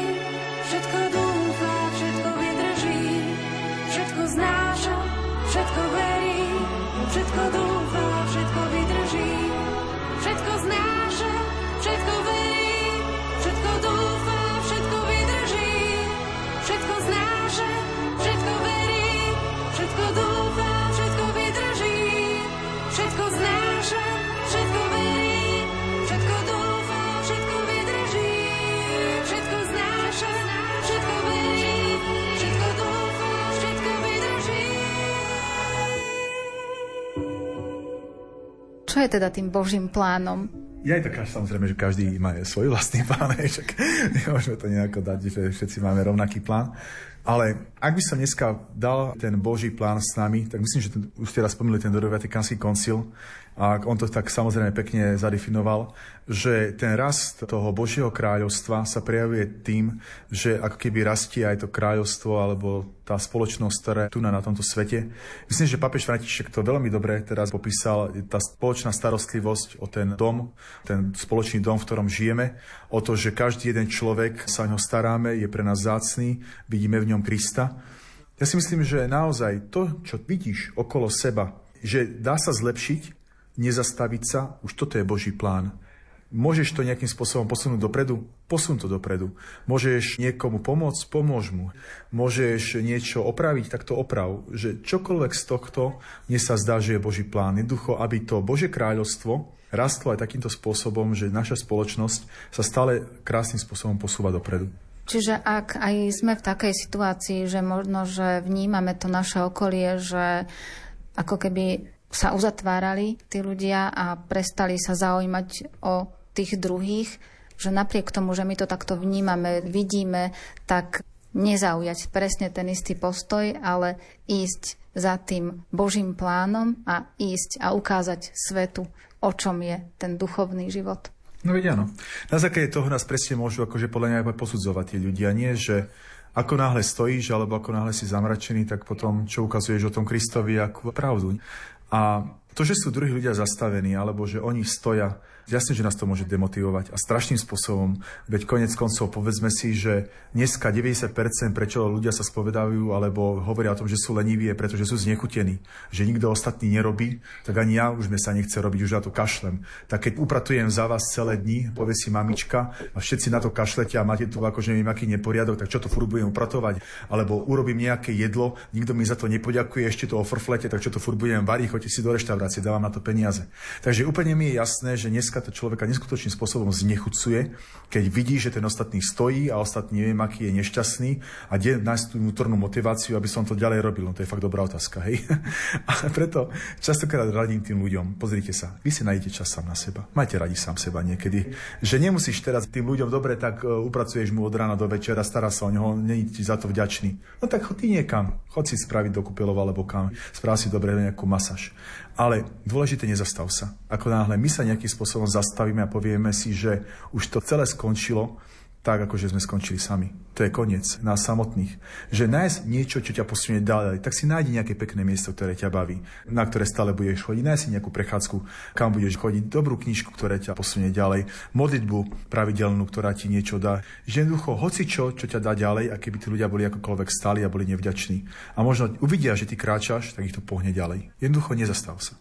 teda 39.11 39.27
tým 39.27 39.51
Božím 39.51 39.91
plánom? 39.91 40.47
Ja 40.81 40.97
aj 40.97 41.11
taká, 41.11 41.21
samozrejme, 41.27 41.69
že 41.69 41.75
každý 41.77 42.17
má 42.17 42.33
svoj 42.41 42.71
vlastný 42.71 43.03
plán, 43.05 43.35
však 43.53 43.67
nemôžeme 44.15 44.55
to 44.57 44.67
nejako 44.71 44.99
dať, 45.03 45.19
že 45.27 45.41
všetci 45.53 45.77
máme 45.83 46.01
rovnaký 46.07 46.39
plán. 46.39 46.73
Ale 47.21 47.53
ak 47.77 47.93
by 47.93 48.01
som 48.01 48.17
dneska 48.17 48.57
dal 48.73 49.13
ten 49.21 49.37
Boží 49.37 49.69
plán 49.69 50.01
s 50.01 50.17
nami, 50.17 50.49
tak 50.49 50.57
myslím, 50.57 50.81
že 50.81 50.89
ten, 50.89 51.01
už 51.21 51.29
ste 51.29 51.45
raz 51.45 51.53
spomínali 51.53 51.77
ten 51.77 51.93
Vatikánsky 51.93 52.57
koncil, 52.57 53.13
a 53.59 53.83
on 53.83 53.99
to 53.99 54.07
tak 54.07 54.31
samozrejme 54.31 54.71
pekne 54.71 55.19
zadefinoval, 55.19 55.91
že 56.23 56.71
ten 56.71 56.95
rast 56.95 57.43
toho 57.43 57.75
Božieho 57.75 58.07
kráľovstva 58.07 58.87
sa 58.87 59.03
prejavuje 59.03 59.43
tým, 59.59 59.99
že 60.31 60.55
ako 60.55 60.79
keby 60.79 61.03
rastie 61.03 61.43
aj 61.43 61.65
to 61.65 61.67
kráľovstvo 61.67 62.39
alebo 62.39 62.87
tá 63.03 63.19
spoločnosť, 63.19 63.77
ktorá 63.83 64.03
tu 64.07 64.23
na 64.23 64.39
tomto 64.39 64.63
svete. 64.63 65.11
Myslím, 65.51 65.67
že 65.67 65.81
papež 65.83 66.07
František 66.07 66.47
to 66.47 66.63
veľmi 66.63 66.87
dobre 66.87 67.19
teraz 67.27 67.51
popísal, 67.51 68.15
tá 68.31 68.39
spoločná 68.39 68.95
starostlivosť 68.95 69.83
o 69.83 69.85
ten 69.91 70.15
dom, 70.15 70.55
ten 70.87 71.11
spoločný 71.11 71.59
dom, 71.59 71.75
v 71.75 71.85
ktorom 71.91 72.07
žijeme, 72.07 72.55
o 72.87 73.03
to, 73.03 73.19
že 73.19 73.35
každý 73.35 73.75
jeden 73.75 73.91
človek 73.91 74.47
sa 74.47 74.63
o 74.63 74.71
ňo 74.71 74.79
staráme, 74.79 75.35
je 75.35 75.51
pre 75.51 75.67
nás 75.67 75.83
zácný, 75.83 76.39
vidíme 76.71 77.03
v 77.03 77.11
ňom 77.11 77.21
Krista. 77.21 77.75
Ja 78.39 78.47
si 78.47 78.55
myslím, 78.55 78.87
že 78.87 79.11
naozaj 79.11 79.69
to, 79.69 80.01
čo 80.07 80.17
vidíš 80.17 80.73
okolo 80.79 81.11
seba, 81.11 81.61
že 81.83 82.07
dá 82.07 82.41
sa 82.41 82.55
zlepšiť, 82.55 83.20
nezastaviť 83.59 84.23
sa, 84.23 84.39
už 84.63 84.75
toto 84.75 84.95
je 84.99 85.07
Boží 85.07 85.31
plán. 85.35 85.75
Môžeš 86.31 86.71
to 86.71 86.87
nejakým 86.87 87.11
spôsobom 87.11 87.43
posunúť 87.43 87.83
dopredu? 87.83 88.23
Posun 88.47 88.79
to 88.79 88.87
dopredu. 88.87 89.35
Môžeš 89.67 90.15
niekomu 90.15 90.63
pomôcť? 90.63 91.11
Pomôž 91.11 91.51
mu. 91.51 91.75
Môžeš 92.15 92.79
niečo 92.79 93.19
opraviť? 93.19 93.67
Tak 93.67 93.83
to 93.83 93.99
oprav. 93.99 94.47
Že 94.47 94.79
čokoľvek 94.79 95.35
z 95.35 95.43
tohto, 95.43 95.99
mne 96.31 96.39
sa 96.39 96.55
zdá, 96.55 96.79
že 96.79 96.95
je 96.95 97.03
Boží 97.03 97.27
plán. 97.27 97.59
Jednoducho, 97.59 97.99
aby 97.99 98.23
to 98.23 98.39
Bože 98.39 98.71
kráľovstvo 98.71 99.51
rastlo 99.75 100.15
aj 100.15 100.23
takýmto 100.23 100.47
spôsobom, 100.47 101.11
že 101.11 101.27
naša 101.27 101.59
spoločnosť 101.59 102.21
sa 102.47 102.63
stále 102.63 103.03
krásnym 103.27 103.59
spôsobom 103.59 103.99
posúva 103.99 104.31
dopredu. 104.31 104.71
Čiže 105.11 105.35
ak 105.35 105.75
aj 105.83 105.95
sme 106.15 106.39
v 106.39 106.45
takej 106.47 106.73
situácii, 106.87 107.43
že 107.43 107.59
možno, 107.59 108.07
že 108.07 108.39
vnímame 108.39 108.95
to 108.95 109.11
naše 109.11 109.43
okolie, 109.43 109.99
že 109.99 110.47
ako 111.19 111.35
keby 111.35 111.90
sa 112.11 112.35
uzatvárali 112.35 113.17
tí 113.31 113.39
ľudia 113.39 113.89
a 113.89 114.19
prestali 114.19 114.75
sa 114.75 114.93
zaujímať 114.93 115.81
o 115.81 116.11
tých 116.35 116.59
druhých, 116.59 117.09
že 117.55 117.71
napriek 117.71 118.11
tomu, 118.11 118.35
že 118.35 118.43
my 118.43 118.55
to 118.59 118.67
takto 118.67 118.99
vnímame, 118.99 119.63
vidíme, 119.63 120.35
tak 120.67 121.03
nezaujať 121.31 122.11
presne 122.11 122.51
ten 122.51 122.67
istý 122.67 122.95
postoj, 122.99 123.55
ale 123.63 123.95
ísť 124.27 124.81
za 124.91 125.15
tým 125.15 125.63
Božím 125.71 126.11
plánom 126.17 126.75
a 126.83 127.07
ísť 127.15 127.63
a 127.63 127.71
ukázať 127.71 128.35
svetu, 128.35 128.83
o 129.23 129.31
čom 129.31 129.63
je 129.63 129.79
ten 129.95 130.19
duchovný 130.19 130.67
život. 130.67 131.07
No 131.41 131.57
vedia, 131.57 131.73
áno. 131.73 131.89
Na 132.29 132.37
základe 132.37 132.69
toho 132.69 132.85
nás 132.91 133.07
presne 133.07 133.39
môžu 133.39 133.65
akože 133.65 133.89
podľa 133.89 134.21
mňa 134.21 134.37
posudzovať 134.37 134.85
tie 134.93 134.99
ľudia. 135.01 135.33
Nie, 135.33 135.57
že 135.57 135.89
ako 136.37 136.53
náhle 136.59 136.85
stojíš, 136.85 137.33
alebo 137.33 137.57
ako 137.57 137.75
náhle 137.75 137.91
si 137.91 138.05
zamračený, 138.05 138.69
tak 138.69 138.85
potom 138.85 139.25
čo 139.25 139.47
ukazuješ 139.47 139.89
o 139.89 139.95
tom 139.95 140.05
Kristovi 140.05 140.61
ako 140.61 140.93
pravdu. 140.93 141.35
A 141.91 142.23
to, 142.55 142.63
že 142.63 142.75
sú 142.75 142.91
druhí 142.91 143.11
ľudia 143.11 143.35
zastavení, 143.35 143.95
alebo 143.95 144.23
že 144.27 144.39
oni 144.39 144.63
stoja 144.63 145.19
Jasne, 145.51 145.75
že 145.75 145.83
nás 145.83 145.99
to 145.99 146.07
môže 146.07 146.23
demotivovať 146.23 146.95
a 146.95 146.97
strašným 146.97 147.35
spôsobom, 147.35 147.99
veď 148.31 148.47
konec 148.47 148.71
koncov 148.71 149.11
povedzme 149.11 149.51
si, 149.51 149.75
že 149.75 150.07
dneska 150.31 150.71
90% 150.71 151.11
prečo 151.51 151.83
ľudia 151.91 152.15
sa 152.15 152.23
spovedajú 152.23 152.95
alebo 152.95 153.43
hovoria 153.43 153.75
o 153.75 153.79
tom, 153.83 153.91
že 153.91 153.99
sú 153.99 154.15
leniví, 154.15 154.47
pretože 154.55 154.87
sú 154.87 154.95
znechutení, 154.95 155.59
že 155.91 156.07
nikto 156.07 156.31
ostatný 156.31 156.71
nerobí, 156.71 157.19
tak 157.43 157.59
ani 157.59 157.83
ja 157.83 157.91
už 157.91 158.07
sa 158.15 158.31
nechce 158.31 158.55
robiť, 158.63 158.79
už 158.87 158.95
na 158.95 159.01
to 159.03 159.11
kašlem. 159.11 159.67
Tak 159.91 160.07
keď 160.07 160.13
upratujem 160.23 160.71
za 160.71 160.87
vás 160.87 161.11
celé 161.11 161.35
dni, 161.35 161.75
povie 161.75 161.99
si 161.99 162.07
mamička 162.07 162.71
a 162.95 163.03
všetci 163.03 163.27
na 163.27 163.43
to 163.43 163.51
kašlete 163.51 163.99
a 163.99 164.07
máte 164.07 164.31
tu 164.31 164.39
akože 164.39 164.71
neviem 164.71 164.87
aký 164.87 165.03
neporiadok, 165.11 165.59
tak 165.59 165.67
čo 165.67 165.83
to 165.83 165.91
furt 165.91 166.07
budem 166.07 166.31
upratovať? 166.31 166.79
Alebo 167.11 167.43
urobím 167.43 167.83
nejaké 167.83 168.15
jedlo, 168.15 168.55
nikto 168.71 168.95
mi 168.95 169.03
za 169.03 169.19
to 169.19 169.27
nepoďakuje, 169.27 169.83
ešte 169.83 170.07
to 170.07 170.15
ofrflete, 170.15 170.71
tak 170.71 170.79
čo 170.79 170.95
to 170.95 171.03
furt 171.03 171.19
budem 171.19 171.43
variť, 171.43 171.75
choďte 171.75 171.91
si 171.91 171.99
do 171.99 172.15
reštaurácie, 172.15 172.63
dávam 172.63 172.79
na 172.79 172.93
to 172.93 173.03
peniaze. 173.03 173.43
Takže 173.83 174.07
úplne 174.07 174.31
mi 174.31 174.47
je 174.53 174.61
jasné, 174.61 174.95
že 174.95 175.11
dneska 175.11 175.40
to 175.41 175.51
človeka 175.51 175.89
neskutočným 175.89 176.33
spôsobom 176.33 176.69
znechucuje, 176.69 177.53
keď 177.91 178.03
vidí, 178.07 178.39
že 178.39 178.53
ten 178.53 178.63
ostatný 178.63 179.03
stojí 179.03 179.51
a 179.51 179.59
ostatný 179.59 180.05
neviem, 180.05 180.21
aký 180.23 180.47
je 180.47 180.53
nešťastný 180.63 181.11
a 181.51 181.57
kde 181.59 181.81
nájsť 181.83 182.05
tú 182.13 182.15
vnútornú 182.21 182.55
motiváciu, 182.55 183.19
aby 183.19 183.27
som 183.27 183.43
to 183.43 183.57
ďalej 183.57 183.83
robil. 183.83 184.07
No 184.07 184.15
to 184.15 184.23
je 184.23 184.29
fakt 184.29 184.39
dobrá 184.39 184.63
otázka, 184.63 185.03
hej. 185.09 185.25
a 185.89 186.07
preto 186.13 186.53
častokrát 186.79 187.27
radím 187.33 187.59
tým 187.65 187.81
ľuďom, 187.83 188.15
pozrite 188.15 188.55
sa, 188.55 188.79
vy 188.85 188.89
si 188.93 189.03
nájdete 189.03 189.43
čas 189.43 189.51
sám 189.51 189.67
na 189.67 189.75
seba. 189.75 190.07
Majte 190.15 190.39
radi 190.39 190.55
sám 190.55 190.79
seba 190.79 191.03
niekedy. 191.03 191.51
Že 191.83 191.97
nemusíš 191.97 192.39
teraz 192.39 192.69
tým 192.69 192.87
ľuďom 192.87 193.09
dobre, 193.11 193.35
tak 193.35 193.65
uh, 193.65 193.81
upracuješ 193.83 194.31
mu 194.31 194.47
od 194.47 194.53
rána 194.55 194.79
do 194.79 194.87
večera, 194.87 195.25
stará 195.25 195.51
sa 195.51 195.67
o 195.67 195.73
neho, 195.73 195.97
není 195.97 196.29
ti 196.31 196.45
za 196.45 196.55
to 196.55 196.71
vďačný. 196.71 197.41
No 197.41 197.49
tak 197.49 197.67
chod 197.67 197.81
ty 197.81 197.91
niekam, 197.91 198.39
chod 198.53 198.69
si 198.69 198.79
spraviť 198.79 199.11
do 199.11 199.21
kúpeľov 199.25 199.57
alebo 199.67 199.83
kam, 199.83 200.13
správ 200.31 200.61
si 200.61 200.69
dobre 200.69 200.93
nejakú 200.95 201.27
masáž. 201.27 201.73
Ale 202.19 202.43
dôležité 202.67 203.07
nezastav 203.07 203.47
sa. 203.49 203.75
Ako 203.87 204.11
náhle 204.11 204.35
my 204.35 204.49
sa 204.51 204.67
nejakým 204.67 204.91
spôsobom 204.91 205.27
zastavíme 205.27 205.83
a 205.83 205.91
povieme 205.91 206.35
si, 206.35 206.51
že 206.51 206.83
už 207.15 207.31
to 207.31 207.39
celé 207.39 207.63
skončilo, 207.63 208.37
tak 208.81 209.05
ako 209.05 209.17
že 209.17 209.29
sme 209.29 209.41
skončili 209.41 209.77
sami. 209.77 210.09
To 210.33 210.47
je 210.47 210.49
koniec 210.49 210.97
nás 211.05 211.21
samotných. 211.21 211.77
Že 212.09 212.25
nájsť 212.31 212.57
niečo, 212.65 212.97
čo 213.03 213.11
ťa 213.13 213.27
posunie 213.27 213.61
ďalej, 213.61 214.01
tak 214.01 214.15
si 214.15 214.25
nájdi 214.25 214.57
nejaké 214.57 214.73
pekné 214.73 215.05
miesto, 215.05 215.35
ktoré 215.35 215.53
ťa 215.53 215.69
baví, 215.69 216.01
na 216.25 216.47
ktoré 216.47 216.63
stále 216.65 216.95
budeš 216.95 217.27
chodiť. 217.27 217.43
Nájdi 217.45 217.61
si 217.61 217.73
nejakú 217.75 217.91
prechádzku, 217.91 218.37
kam 218.73 218.95
budeš 218.95 219.19
chodiť, 219.19 219.43
dobrú 219.51 219.75
knižku, 219.75 220.09
ktorá 220.15 220.39
ťa 220.39 220.55
posunie 220.55 220.89
ďalej, 220.89 221.27
modlitbu 221.51 222.31
pravidelnú, 222.31 222.87
ktorá 222.87 223.11
ti 223.11 223.27
niečo 223.27 223.59
dá. 223.59 223.83
Že 224.07 224.25
jednoducho, 224.25 224.55
hoci 224.55 224.87
čo, 224.87 225.11
čo 225.11 225.25
ťa 225.27 225.43
dá 225.43 225.51
ďalej, 225.51 225.91
a 225.91 225.99
keby 225.99 226.17
tí 226.17 226.27
ľudia 226.31 226.47
boli 226.47 226.63
akokoľvek 226.65 227.09
stáli 227.11 227.43
a 227.43 227.51
boli 227.51 227.67
nevďační. 227.67 228.23
A 228.55 228.63
možno 228.63 228.95
uvidia, 229.03 229.35
že 229.35 229.45
ty 229.45 229.59
kráčaš, 229.59 230.15
tak 230.15 230.25
ich 230.25 230.35
to 230.35 230.41
pohne 230.41 230.71
ďalej. 230.71 231.11
Jednoducho 231.19 231.59
nezastav 231.59 231.99
sa. 231.99 232.20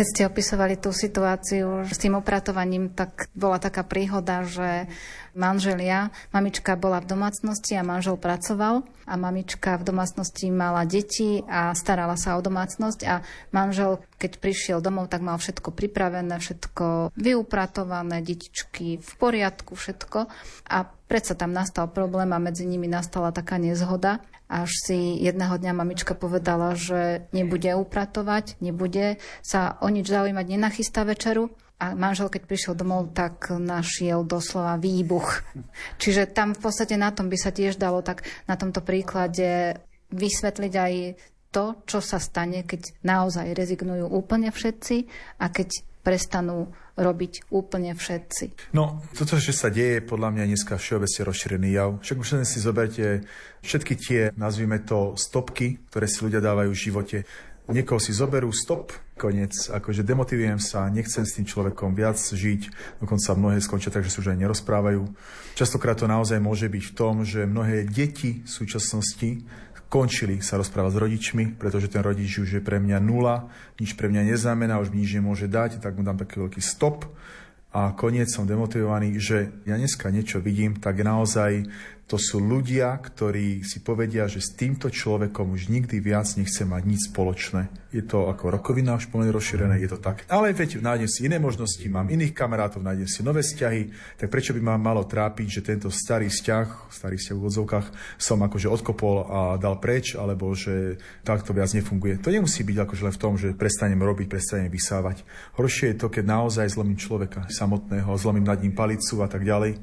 Keď 0.00 0.08
ste 0.16 0.24
opisovali 0.32 0.80
tú 0.80 0.96
situáciu 0.96 1.84
s 1.84 2.00
tým 2.00 2.16
upratovaním, 2.16 2.88
tak 2.88 3.28
bola 3.36 3.60
taká 3.60 3.84
príhoda, 3.84 4.48
že 4.48 4.88
manželia, 5.36 6.08
mamička 6.32 6.72
bola 6.72 7.04
v 7.04 7.12
domácnosti 7.12 7.76
a 7.76 7.84
manžel 7.84 8.16
pracoval 8.16 8.80
a 9.04 9.14
mamička 9.20 9.76
v 9.76 9.92
domácnosti 9.92 10.48
mala 10.48 10.88
deti 10.88 11.44
a 11.44 11.76
starala 11.76 12.16
sa 12.16 12.40
o 12.40 12.40
domácnosť 12.40 13.00
a 13.04 13.20
manžel, 13.52 14.00
keď 14.16 14.40
prišiel 14.40 14.80
domov, 14.80 15.12
tak 15.12 15.20
mal 15.20 15.36
všetko 15.36 15.68
pripravené, 15.68 16.40
všetko 16.40 17.12
vyupratované, 17.20 18.24
detičky 18.24 19.04
v 19.04 19.12
poriadku, 19.20 19.76
všetko. 19.76 20.32
A 20.64 20.96
predsa 21.10 21.34
tam 21.34 21.50
nastal 21.50 21.90
problém 21.90 22.30
a 22.30 22.38
medzi 22.38 22.62
nimi 22.62 22.86
nastala 22.86 23.34
taká 23.34 23.58
nezhoda 23.58 24.22
až 24.50 24.74
si 24.82 24.98
jedného 25.22 25.54
dňa 25.62 25.72
mamička 25.78 26.18
povedala, 26.18 26.74
že 26.74 27.30
nebude 27.30 27.70
upratovať, 27.78 28.58
nebude 28.58 29.22
sa 29.46 29.78
o 29.78 29.86
nič 29.86 30.10
zaujímať, 30.10 30.46
nenachystá 30.50 31.06
večeru. 31.06 31.54
A 31.80 31.96
manžel, 31.96 32.28
keď 32.28 32.44
prišiel 32.44 32.74
domov, 32.76 33.16
tak 33.16 33.48
našiel 33.56 34.26
doslova 34.26 34.76
výbuch. 34.76 35.40
Čiže 36.02 36.28
tam 36.28 36.52
v 36.52 36.60
podstate 36.60 36.98
na 36.98 37.14
tom 37.14 37.30
by 37.32 37.38
sa 37.38 37.54
tiež 37.54 37.80
dalo 37.80 38.02
tak 38.04 38.26
na 38.44 38.58
tomto 38.58 38.84
príklade 38.84 39.80
vysvetliť 40.10 40.74
aj 40.74 40.94
to, 41.54 41.80
čo 41.86 42.02
sa 42.02 42.18
stane, 42.18 42.66
keď 42.66 43.00
naozaj 43.06 43.54
rezignujú 43.54 44.10
úplne 44.12 44.50
všetci 44.50 44.96
a 45.40 45.46
keď 45.48 45.68
prestanú 46.02 46.74
robiť 46.98 47.52
úplne 47.54 47.94
všetci. 47.94 48.72
No, 48.74 49.02
toto, 49.14 49.38
čo 49.38 49.54
sa 49.54 49.70
deje, 49.70 50.02
podľa 50.02 50.34
mňa 50.34 50.44
dneska 50.50 50.78
všeobecne 50.80 51.22
rozšírený 51.26 51.68
jav. 51.74 51.90
Však 52.02 52.16
už 52.18 52.28
si 52.46 52.58
zoberte 52.58 53.26
všetky 53.62 53.94
tie, 53.98 54.20
nazvime 54.34 54.82
to, 54.82 55.14
stopky, 55.14 55.82
ktoré 55.92 56.06
si 56.10 56.24
ľudia 56.24 56.42
dávajú 56.42 56.70
v 56.72 56.82
živote. 56.82 57.18
Niekoho 57.70 58.02
si 58.02 58.10
zoberú, 58.10 58.50
stop, 58.50 58.90
koniec, 59.14 59.54
akože 59.70 60.02
demotivujem 60.02 60.58
sa, 60.58 60.90
nechcem 60.90 61.22
s 61.22 61.38
tým 61.38 61.46
človekom 61.46 61.94
viac 61.94 62.18
žiť, 62.18 62.66
dokonca 62.98 63.38
mnohé 63.38 63.62
skončia 63.62 63.94
tak, 63.94 64.02
že 64.02 64.10
sa 64.10 64.26
už 64.26 64.34
aj 64.34 64.42
nerozprávajú. 64.42 65.06
Častokrát 65.54 65.94
to 65.94 66.10
naozaj 66.10 66.42
môže 66.42 66.66
byť 66.66 66.82
v 66.90 66.94
tom, 66.98 67.22
že 67.22 67.46
mnohé 67.46 67.86
deti 67.86 68.42
v 68.42 68.50
súčasnosti 68.50 69.46
končili 69.90 70.38
sa 70.38 70.54
rozprávať 70.54 70.94
s 70.94 71.02
rodičmi, 71.02 71.44
pretože 71.58 71.90
ten 71.90 72.06
rodič 72.06 72.38
už 72.38 72.48
je 72.56 72.62
pre 72.62 72.78
mňa 72.78 73.02
nula, 73.02 73.50
nič 73.82 73.98
pre 73.98 74.06
mňa 74.06 74.30
neznamená, 74.30 74.78
už 74.78 74.94
mi 74.94 75.02
nič 75.02 75.18
nemôže 75.18 75.50
dať, 75.50 75.82
tak 75.82 75.98
mu 75.98 76.06
dám 76.06 76.16
taký 76.16 76.46
veľký 76.46 76.62
stop. 76.62 77.10
A 77.70 77.94
koniec 77.94 78.30
som 78.30 78.46
demotivovaný, 78.46 79.18
že 79.18 79.50
ja 79.66 79.78
dneska 79.78 80.10
niečo 80.10 80.42
vidím, 80.42 80.78
tak 80.78 81.02
naozaj 81.02 81.66
to 82.10 82.18
sú 82.18 82.42
ľudia, 82.42 82.98
ktorí 82.98 83.62
si 83.62 83.86
povedia, 83.86 84.26
že 84.26 84.42
s 84.42 84.58
týmto 84.58 84.90
človekom 84.90 85.54
už 85.54 85.70
nikdy 85.70 86.02
viac 86.02 86.26
nechce 86.34 86.66
mať 86.66 86.82
nič 86.82 87.14
spoločné. 87.14 87.70
Je 87.94 88.02
to 88.02 88.26
ako 88.26 88.50
rokovina 88.50 88.98
už 88.98 89.14
plne 89.14 89.30
rozšírené, 89.30 89.78
je 89.78 89.94
to 89.94 90.02
tak. 90.02 90.26
Ale 90.26 90.50
veď 90.50 90.82
nájdem 90.82 91.06
si 91.06 91.30
iné 91.30 91.38
možnosti, 91.38 91.86
mám 91.86 92.10
iných 92.10 92.34
kamarátov, 92.34 92.82
nájdem 92.82 93.06
si 93.06 93.22
nové 93.22 93.46
vzťahy, 93.46 93.94
tak 94.18 94.26
prečo 94.26 94.50
by 94.50 94.58
ma 94.58 94.74
malo 94.74 95.06
trápiť, 95.06 95.62
že 95.62 95.62
tento 95.62 95.86
starý 95.86 96.26
vzťah, 96.26 96.90
starý 96.90 97.14
vzťah 97.14 97.36
v 97.38 97.46
odzovkách 97.46 97.86
som 98.18 98.42
akože 98.42 98.66
odkopol 98.66 99.14
a 99.30 99.40
dal 99.62 99.78
preč, 99.78 100.18
alebo 100.18 100.50
že 100.50 100.98
takto 101.22 101.54
viac 101.54 101.70
nefunguje. 101.70 102.18
To 102.26 102.34
nemusí 102.34 102.66
byť 102.66 102.90
akože 102.90 103.06
len 103.06 103.14
v 103.14 103.22
tom, 103.22 103.38
že 103.38 103.54
prestanem 103.54 104.02
robiť, 104.02 104.26
prestanem 104.26 104.66
vysávať. 104.66 105.22
Horšie 105.54 105.94
je 105.94 106.00
to, 106.02 106.10
keď 106.10 106.26
naozaj 106.26 106.74
zlomím 106.74 106.98
človeka 106.98 107.46
samotného, 107.46 108.10
zlomím 108.18 108.50
nad 108.50 108.58
ním 108.58 108.74
palicu 108.74 109.22
a 109.22 109.30
tak 109.30 109.46
ďalej. 109.46 109.78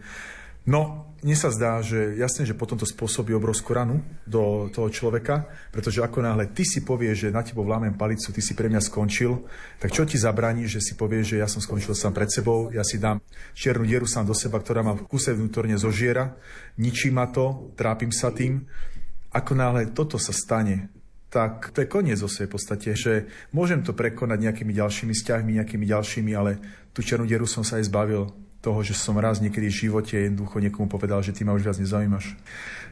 No, 0.68 1.07
mne 1.26 1.34
sa 1.34 1.50
zdá, 1.50 1.82
že 1.82 2.14
jasne, 2.18 2.46
že 2.46 2.54
potom 2.54 2.78
to 2.78 2.86
spôsobí 2.86 3.34
obrovskú 3.34 3.74
ranu 3.74 4.06
do 4.30 4.70
toho 4.70 4.86
človeka, 4.94 5.50
pretože 5.74 6.04
ako 6.06 6.22
náhle 6.22 6.54
ty 6.54 6.62
si 6.62 6.86
povieš, 6.86 7.28
že 7.28 7.34
na 7.34 7.42
tebo 7.42 7.66
vlámem 7.66 7.98
palicu, 7.98 8.30
ty 8.30 8.38
si 8.38 8.54
pre 8.54 8.70
mňa 8.70 8.86
skončil, 8.86 9.42
tak 9.82 9.90
čo 9.90 10.06
ti 10.06 10.22
zabraní, 10.22 10.70
že 10.70 10.78
si 10.78 10.94
povieš, 10.94 11.34
že 11.34 11.42
ja 11.42 11.50
som 11.50 11.58
skončil 11.58 11.98
sám 11.98 12.14
pred 12.14 12.30
sebou, 12.30 12.70
ja 12.70 12.86
si 12.86 13.02
dám 13.02 13.18
čiernu 13.58 13.90
dieru 13.90 14.06
sám 14.06 14.30
do 14.30 14.38
seba, 14.38 14.62
ktorá 14.62 14.86
ma 14.86 14.94
v 14.94 15.10
kuse 15.10 15.34
vnútorne 15.34 15.74
zožiera, 15.82 16.38
ničí 16.78 17.10
ma 17.10 17.26
to, 17.34 17.74
trápim 17.74 18.14
sa 18.14 18.30
tým. 18.30 18.70
Ako 19.34 19.58
náhle 19.58 19.90
toto 19.98 20.22
sa 20.22 20.32
stane, 20.32 20.94
tak 21.28 21.76
to 21.76 21.84
je 21.84 21.92
koniec 21.92 22.22
zase 22.22 22.48
v 22.48 22.54
podstate, 22.56 22.96
že 22.96 23.28
môžem 23.52 23.84
to 23.84 23.92
prekonať 23.92 24.38
nejakými 24.38 24.72
ďalšími 24.72 25.12
vzťahmi, 25.12 25.60
nejakými 25.60 25.86
ďalšími, 25.86 26.32
ale 26.38 26.62
tú 26.96 27.04
černú 27.04 27.28
dieru 27.28 27.44
som 27.44 27.68
sa 27.68 27.82
aj 27.82 27.92
zbavil 27.92 28.47
toho, 28.68 28.84
že 28.84 28.92
som 28.92 29.16
raz 29.16 29.40
niekedy 29.40 29.72
v 29.72 29.80
živote 29.88 30.28
jednoducho 30.28 30.60
niekomu 30.60 30.92
povedal, 30.92 31.24
že 31.24 31.32
ty 31.32 31.48
ma 31.48 31.56
už 31.56 31.64
viac 31.64 31.80
nezaujímaš. 31.80 32.36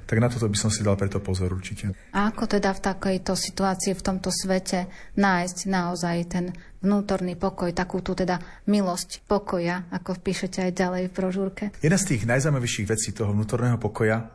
Tak 0.07 0.23
na 0.23 0.31
toto 0.31 0.47
by 0.47 0.55
som 0.55 0.71
si 0.71 0.87
dal 0.87 0.95
preto 0.95 1.19
pozor 1.19 1.51
určite. 1.51 1.91
A 2.15 2.31
ako 2.31 2.47
teda 2.47 2.71
v 2.71 2.79
takejto 2.79 3.33
situácii, 3.35 3.91
v 3.91 4.05
tomto 4.05 4.31
svete 4.31 4.87
nájsť 5.19 5.57
naozaj 5.67 6.17
ten 6.31 6.45
vnútorný 6.79 7.35
pokoj, 7.35 7.73
takú 7.75 7.99
tú 7.99 8.15
teda 8.15 8.39
milosť 8.69 9.25
pokoja, 9.27 9.89
ako 9.91 10.15
píšete 10.21 10.69
aj 10.69 10.71
ďalej 10.77 11.03
v 11.09 11.15
brožúrke? 11.17 11.63
Jedna 11.83 11.99
z 11.99 12.15
tých 12.15 12.23
najzaujímavejších 12.29 12.87
vecí 12.87 13.11
toho 13.11 13.35
vnútorného 13.35 13.81
pokoja 13.81 14.31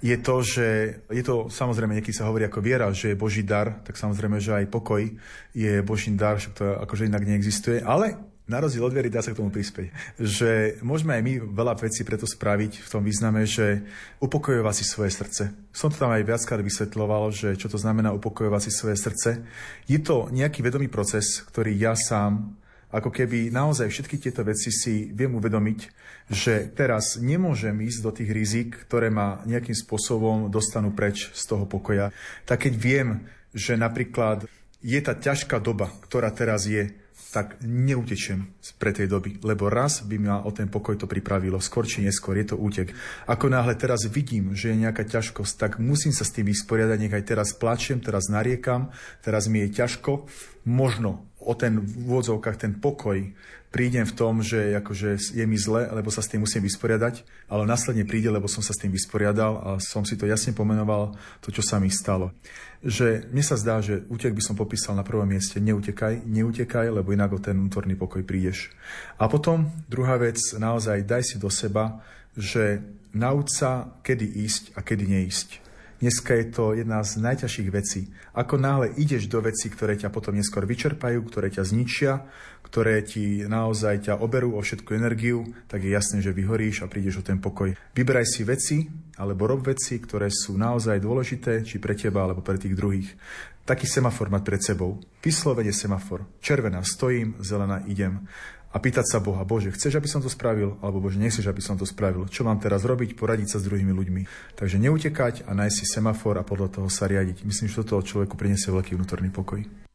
je 0.00 0.16
to, 0.16 0.40
že 0.40 0.66
je 1.12 1.22
to 1.22 1.52
samozrejme, 1.52 1.92
niekedy 1.92 2.16
sa 2.16 2.24
hovorí 2.32 2.48
ako 2.48 2.64
viera, 2.64 2.88
že 2.88 3.12
je 3.12 3.20
Boží 3.20 3.44
dar, 3.44 3.84
tak 3.84 4.00
samozrejme, 4.00 4.40
že 4.40 4.56
aj 4.56 4.72
pokoj 4.72 5.04
je 5.52 5.72
Boží 5.84 6.08
dar, 6.16 6.40
že 6.40 6.56
to 6.56 6.64
akože 6.80 7.12
inak 7.12 7.28
neexistuje, 7.28 7.84
ale 7.84 8.16
na 8.50 8.58
rozdiel 8.58 8.82
od 8.82 8.90
viery 8.90 9.06
dá 9.06 9.22
sa 9.22 9.30
k 9.30 9.38
tomu 9.38 9.54
prispieť. 9.54 10.18
Že 10.18 10.82
môžeme 10.82 11.14
aj 11.14 11.22
my 11.22 11.32
veľa 11.54 11.78
vecí 11.78 12.02
preto 12.02 12.26
spraviť 12.26 12.82
v 12.82 12.88
tom 12.90 13.06
význame, 13.06 13.46
že 13.46 13.86
upokojovať 14.18 14.74
si 14.74 14.84
svoje 14.84 15.14
srdce. 15.14 15.54
Som 15.70 15.94
to 15.94 16.02
tam 16.02 16.10
aj 16.10 16.26
viackrát 16.26 16.58
vysvetľoval, 16.58 17.30
že 17.30 17.54
čo 17.54 17.70
to 17.70 17.78
znamená 17.78 18.10
upokojovať 18.10 18.66
si 18.66 18.70
svoje 18.74 18.98
srdce. 18.98 19.46
Je 19.86 20.02
to 20.02 20.26
nejaký 20.34 20.66
vedomý 20.66 20.90
proces, 20.90 21.46
ktorý 21.46 21.70
ja 21.78 21.94
sám 21.94 22.58
ako 22.90 23.14
keby 23.14 23.54
naozaj 23.54 23.86
všetky 23.86 24.18
tieto 24.18 24.42
veci 24.42 24.74
si 24.74 25.14
viem 25.14 25.30
uvedomiť, 25.38 25.78
že 26.26 26.66
teraz 26.74 27.22
nemôžem 27.22 27.78
ísť 27.86 28.00
do 28.02 28.10
tých 28.10 28.30
rizik, 28.34 28.68
ktoré 28.90 29.14
ma 29.14 29.46
nejakým 29.46 29.78
spôsobom 29.78 30.50
dostanú 30.50 30.90
preč 30.90 31.30
z 31.30 31.42
toho 31.46 31.70
pokoja. 31.70 32.10
Tak 32.50 32.66
keď 32.66 32.74
viem, 32.74 33.08
že 33.54 33.78
napríklad 33.78 34.50
je 34.82 34.98
tá 34.98 35.14
ťažká 35.14 35.62
doba, 35.62 35.94
ktorá 36.02 36.34
teraz 36.34 36.66
je, 36.66 36.90
tak 37.30 37.62
neutečem 37.62 38.50
pre 38.76 38.90
tej 38.90 39.06
doby, 39.06 39.38
lebo 39.46 39.70
raz 39.70 40.02
by 40.02 40.16
ma 40.18 40.36
o 40.42 40.50
ten 40.50 40.66
pokoj 40.66 40.98
to 40.98 41.06
pripravilo, 41.06 41.62
skôr 41.62 41.86
či 41.86 42.02
neskôr, 42.02 42.34
je 42.42 42.52
to 42.52 42.56
útek. 42.58 42.90
Ako 43.30 43.46
náhle 43.46 43.78
teraz 43.78 44.02
vidím, 44.10 44.52
že 44.58 44.74
je 44.74 44.82
nejaká 44.82 45.06
ťažkosť, 45.06 45.54
tak 45.54 45.72
musím 45.78 46.10
sa 46.10 46.26
s 46.26 46.34
tým 46.34 46.50
vysporiadať, 46.50 46.98
nech 46.98 47.14
aj 47.14 47.24
teraz 47.24 47.54
plačem, 47.54 48.02
teraz 48.02 48.26
nariekam, 48.26 48.90
teraz 49.22 49.46
mi 49.46 49.62
je 49.62 49.78
ťažko, 49.78 50.26
možno 50.66 51.29
o 51.40 51.52
ten 51.56 51.80
v 51.80 52.08
úvodzovkách 52.08 52.56
ten 52.60 52.72
pokoj 52.76 53.20
prídem 53.70 54.02
v 54.02 54.16
tom, 54.18 54.42
že 54.42 54.74
akože 54.82 55.30
je 55.30 55.44
mi 55.46 55.54
zle, 55.54 55.86
lebo 55.94 56.10
sa 56.10 56.20
s 56.20 56.28
tým 56.28 56.42
musím 56.42 56.66
vysporiadať, 56.66 57.22
ale 57.46 57.70
následne 57.70 58.02
príde, 58.02 58.26
lebo 58.26 58.50
som 58.50 58.66
sa 58.66 58.74
s 58.74 58.82
tým 58.82 58.90
vysporiadal 58.90 59.52
a 59.62 59.68
som 59.78 60.02
si 60.02 60.18
to 60.18 60.26
jasne 60.26 60.50
pomenoval, 60.50 61.14
to, 61.38 61.54
čo 61.54 61.62
sa 61.62 61.78
mi 61.78 61.86
stalo. 61.86 62.34
Že 62.82 63.30
mne 63.30 63.44
sa 63.46 63.54
zdá, 63.54 63.78
že 63.78 64.02
útek 64.10 64.34
by 64.34 64.42
som 64.42 64.58
popísal 64.58 64.98
na 64.98 65.06
prvom 65.06 65.26
mieste, 65.26 65.62
neutekaj, 65.62 66.26
neutekaj, 66.26 66.90
lebo 66.90 67.14
inak 67.14 67.30
o 67.30 67.38
ten 67.38 67.54
vnútorný 67.54 67.94
pokoj 67.94 68.26
prídeš. 68.26 68.74
A 69.22 69.30
potom 69.30 69.70
druhá 69.86 70.18
vec, 70.18 70.42
naozaj 70.58 71.06
daj 71.06 71.22
si 71.22 71.36
do 71.38 71.48
seba, 71.48 72.02
že 72.34 72.82
nauč 73.14 73.54
sa, 73.54 73.94
kedy 74.02 74.26
ísť 74.46 74.62
a 74.74 74.82
kedy 74.82 75.06
neísť. 75.06 75.69
Dneska 76.00 76.32
je 76.32 76.48
to 76.48 76.72
jedna 76.72 77.04
z 77.04 77.20
najťažších 77.20 77.68
vecí. 77.68 78.08
Ako 78.32 78.56
náhle 78.56 78.96
ideš 78.96 79.28
do 79.28 79.44
vecí, 79.44 79.68
ktoré 79.68 80.00
ťa 80.00 80.08
potom 80.08 80.32
neskôr 80.32 80.64
vyčerpajú, 80.64 81.20
ktoré 81.28 81.52
ťa 81.52 81.60
zničia, 81.60 82.24
ktoré 82.64 83.04
ti 83.04 83.44
naozaj 83.44 84.08
ťa 84.08 84.24
oberú 84.24 84.56
o 84.56 84.64
všetku 84.64 84.96
energiu, 84.96 85.44
tak 85.68 85.84
je 85.84 85.92
jasné, 85.92 86.24
že 86.24 86.32
vyhoríš 86.32 86.80
a 86.80 86.88
prídeš 86.88 87.20
o 87.20 87.26
ten 87.28 87.36
pokoj. 87.36 87.76
Vyberaj 87.92 88.24
si 88.24 88.48
veci, 88.48 88.88
alebo 89.20 89.44
rob 89.44 89.60
veci, 89.60 90.00
ktoré 90.00 90.32
sú 90.32 90.56
naozaj 90.56 91.04
dôležité, 91.04 91.60
či 91.68 91.76
pre 91.76 91.92
teba, 91.92 92.24
alebo 92.24 92.40
pre 92.40 92.56
tých 92.56 92.72
druhých. 92.72 93.12
Taký 93.68 93.84
semafor 93.84 94.32
mať 94.32 94.42
pred 94.42 94.62
sebou. 94.64 95.04
Vyslovene 95.20 95.76
semafor. 95.76 96.24
Červená 96.40 96.80
stojím, 96.80 97.36
zelená 97.44 97.84
idem 97.84 98.24
a 98.70 98.76
pýtať 98.78 99.06
sa 99.10 99.18
Boha, 99.18 99.42
Bože, 99.42 99.74
chceš, 99.74 99.98
aby 99.98 100.06
som 100.06 100.22
to 100.22 100.30
spravil, 100.30 100.78
alebo 100.78 101.02
Bože, 101.02 101.18
nechceš, 101.18 101.50
aby 101.50 101.58
som 101.58 101.74
to 101.74 101.82
spravil. 101.82 102.30
Čo 102.30 102.46
mám 102.46 102.62
teraz 102.62 102.86
robiť? 102.86 103.18
Poradiť 103.18 103.54
sa 103.54 103.58
s 103.58 103.66
druhými 103.66 103.90
ľuďmi. 103.90 104.22
Takže 104.54 104.78
neutekať 104.78 105.50
a 105.50 105.58
nájsť 105.58 105.76
si 105.76 105.86
semafor 105.90 106.38
a 106.38 106.46
podľa 106.46 106.78
toho 106.78 106.88
sa 106.88 107.10
riadiť. 107.10 107.42
Myslím, 107.42 107.66
že 107.66 107.82
toto 107.82 107.98
človeku 107.98 108.38
priniesie 108.38 108.70
veľký 108.70 108.94
vnútorný 108.94 109.34
pokoj. 109.34 109.89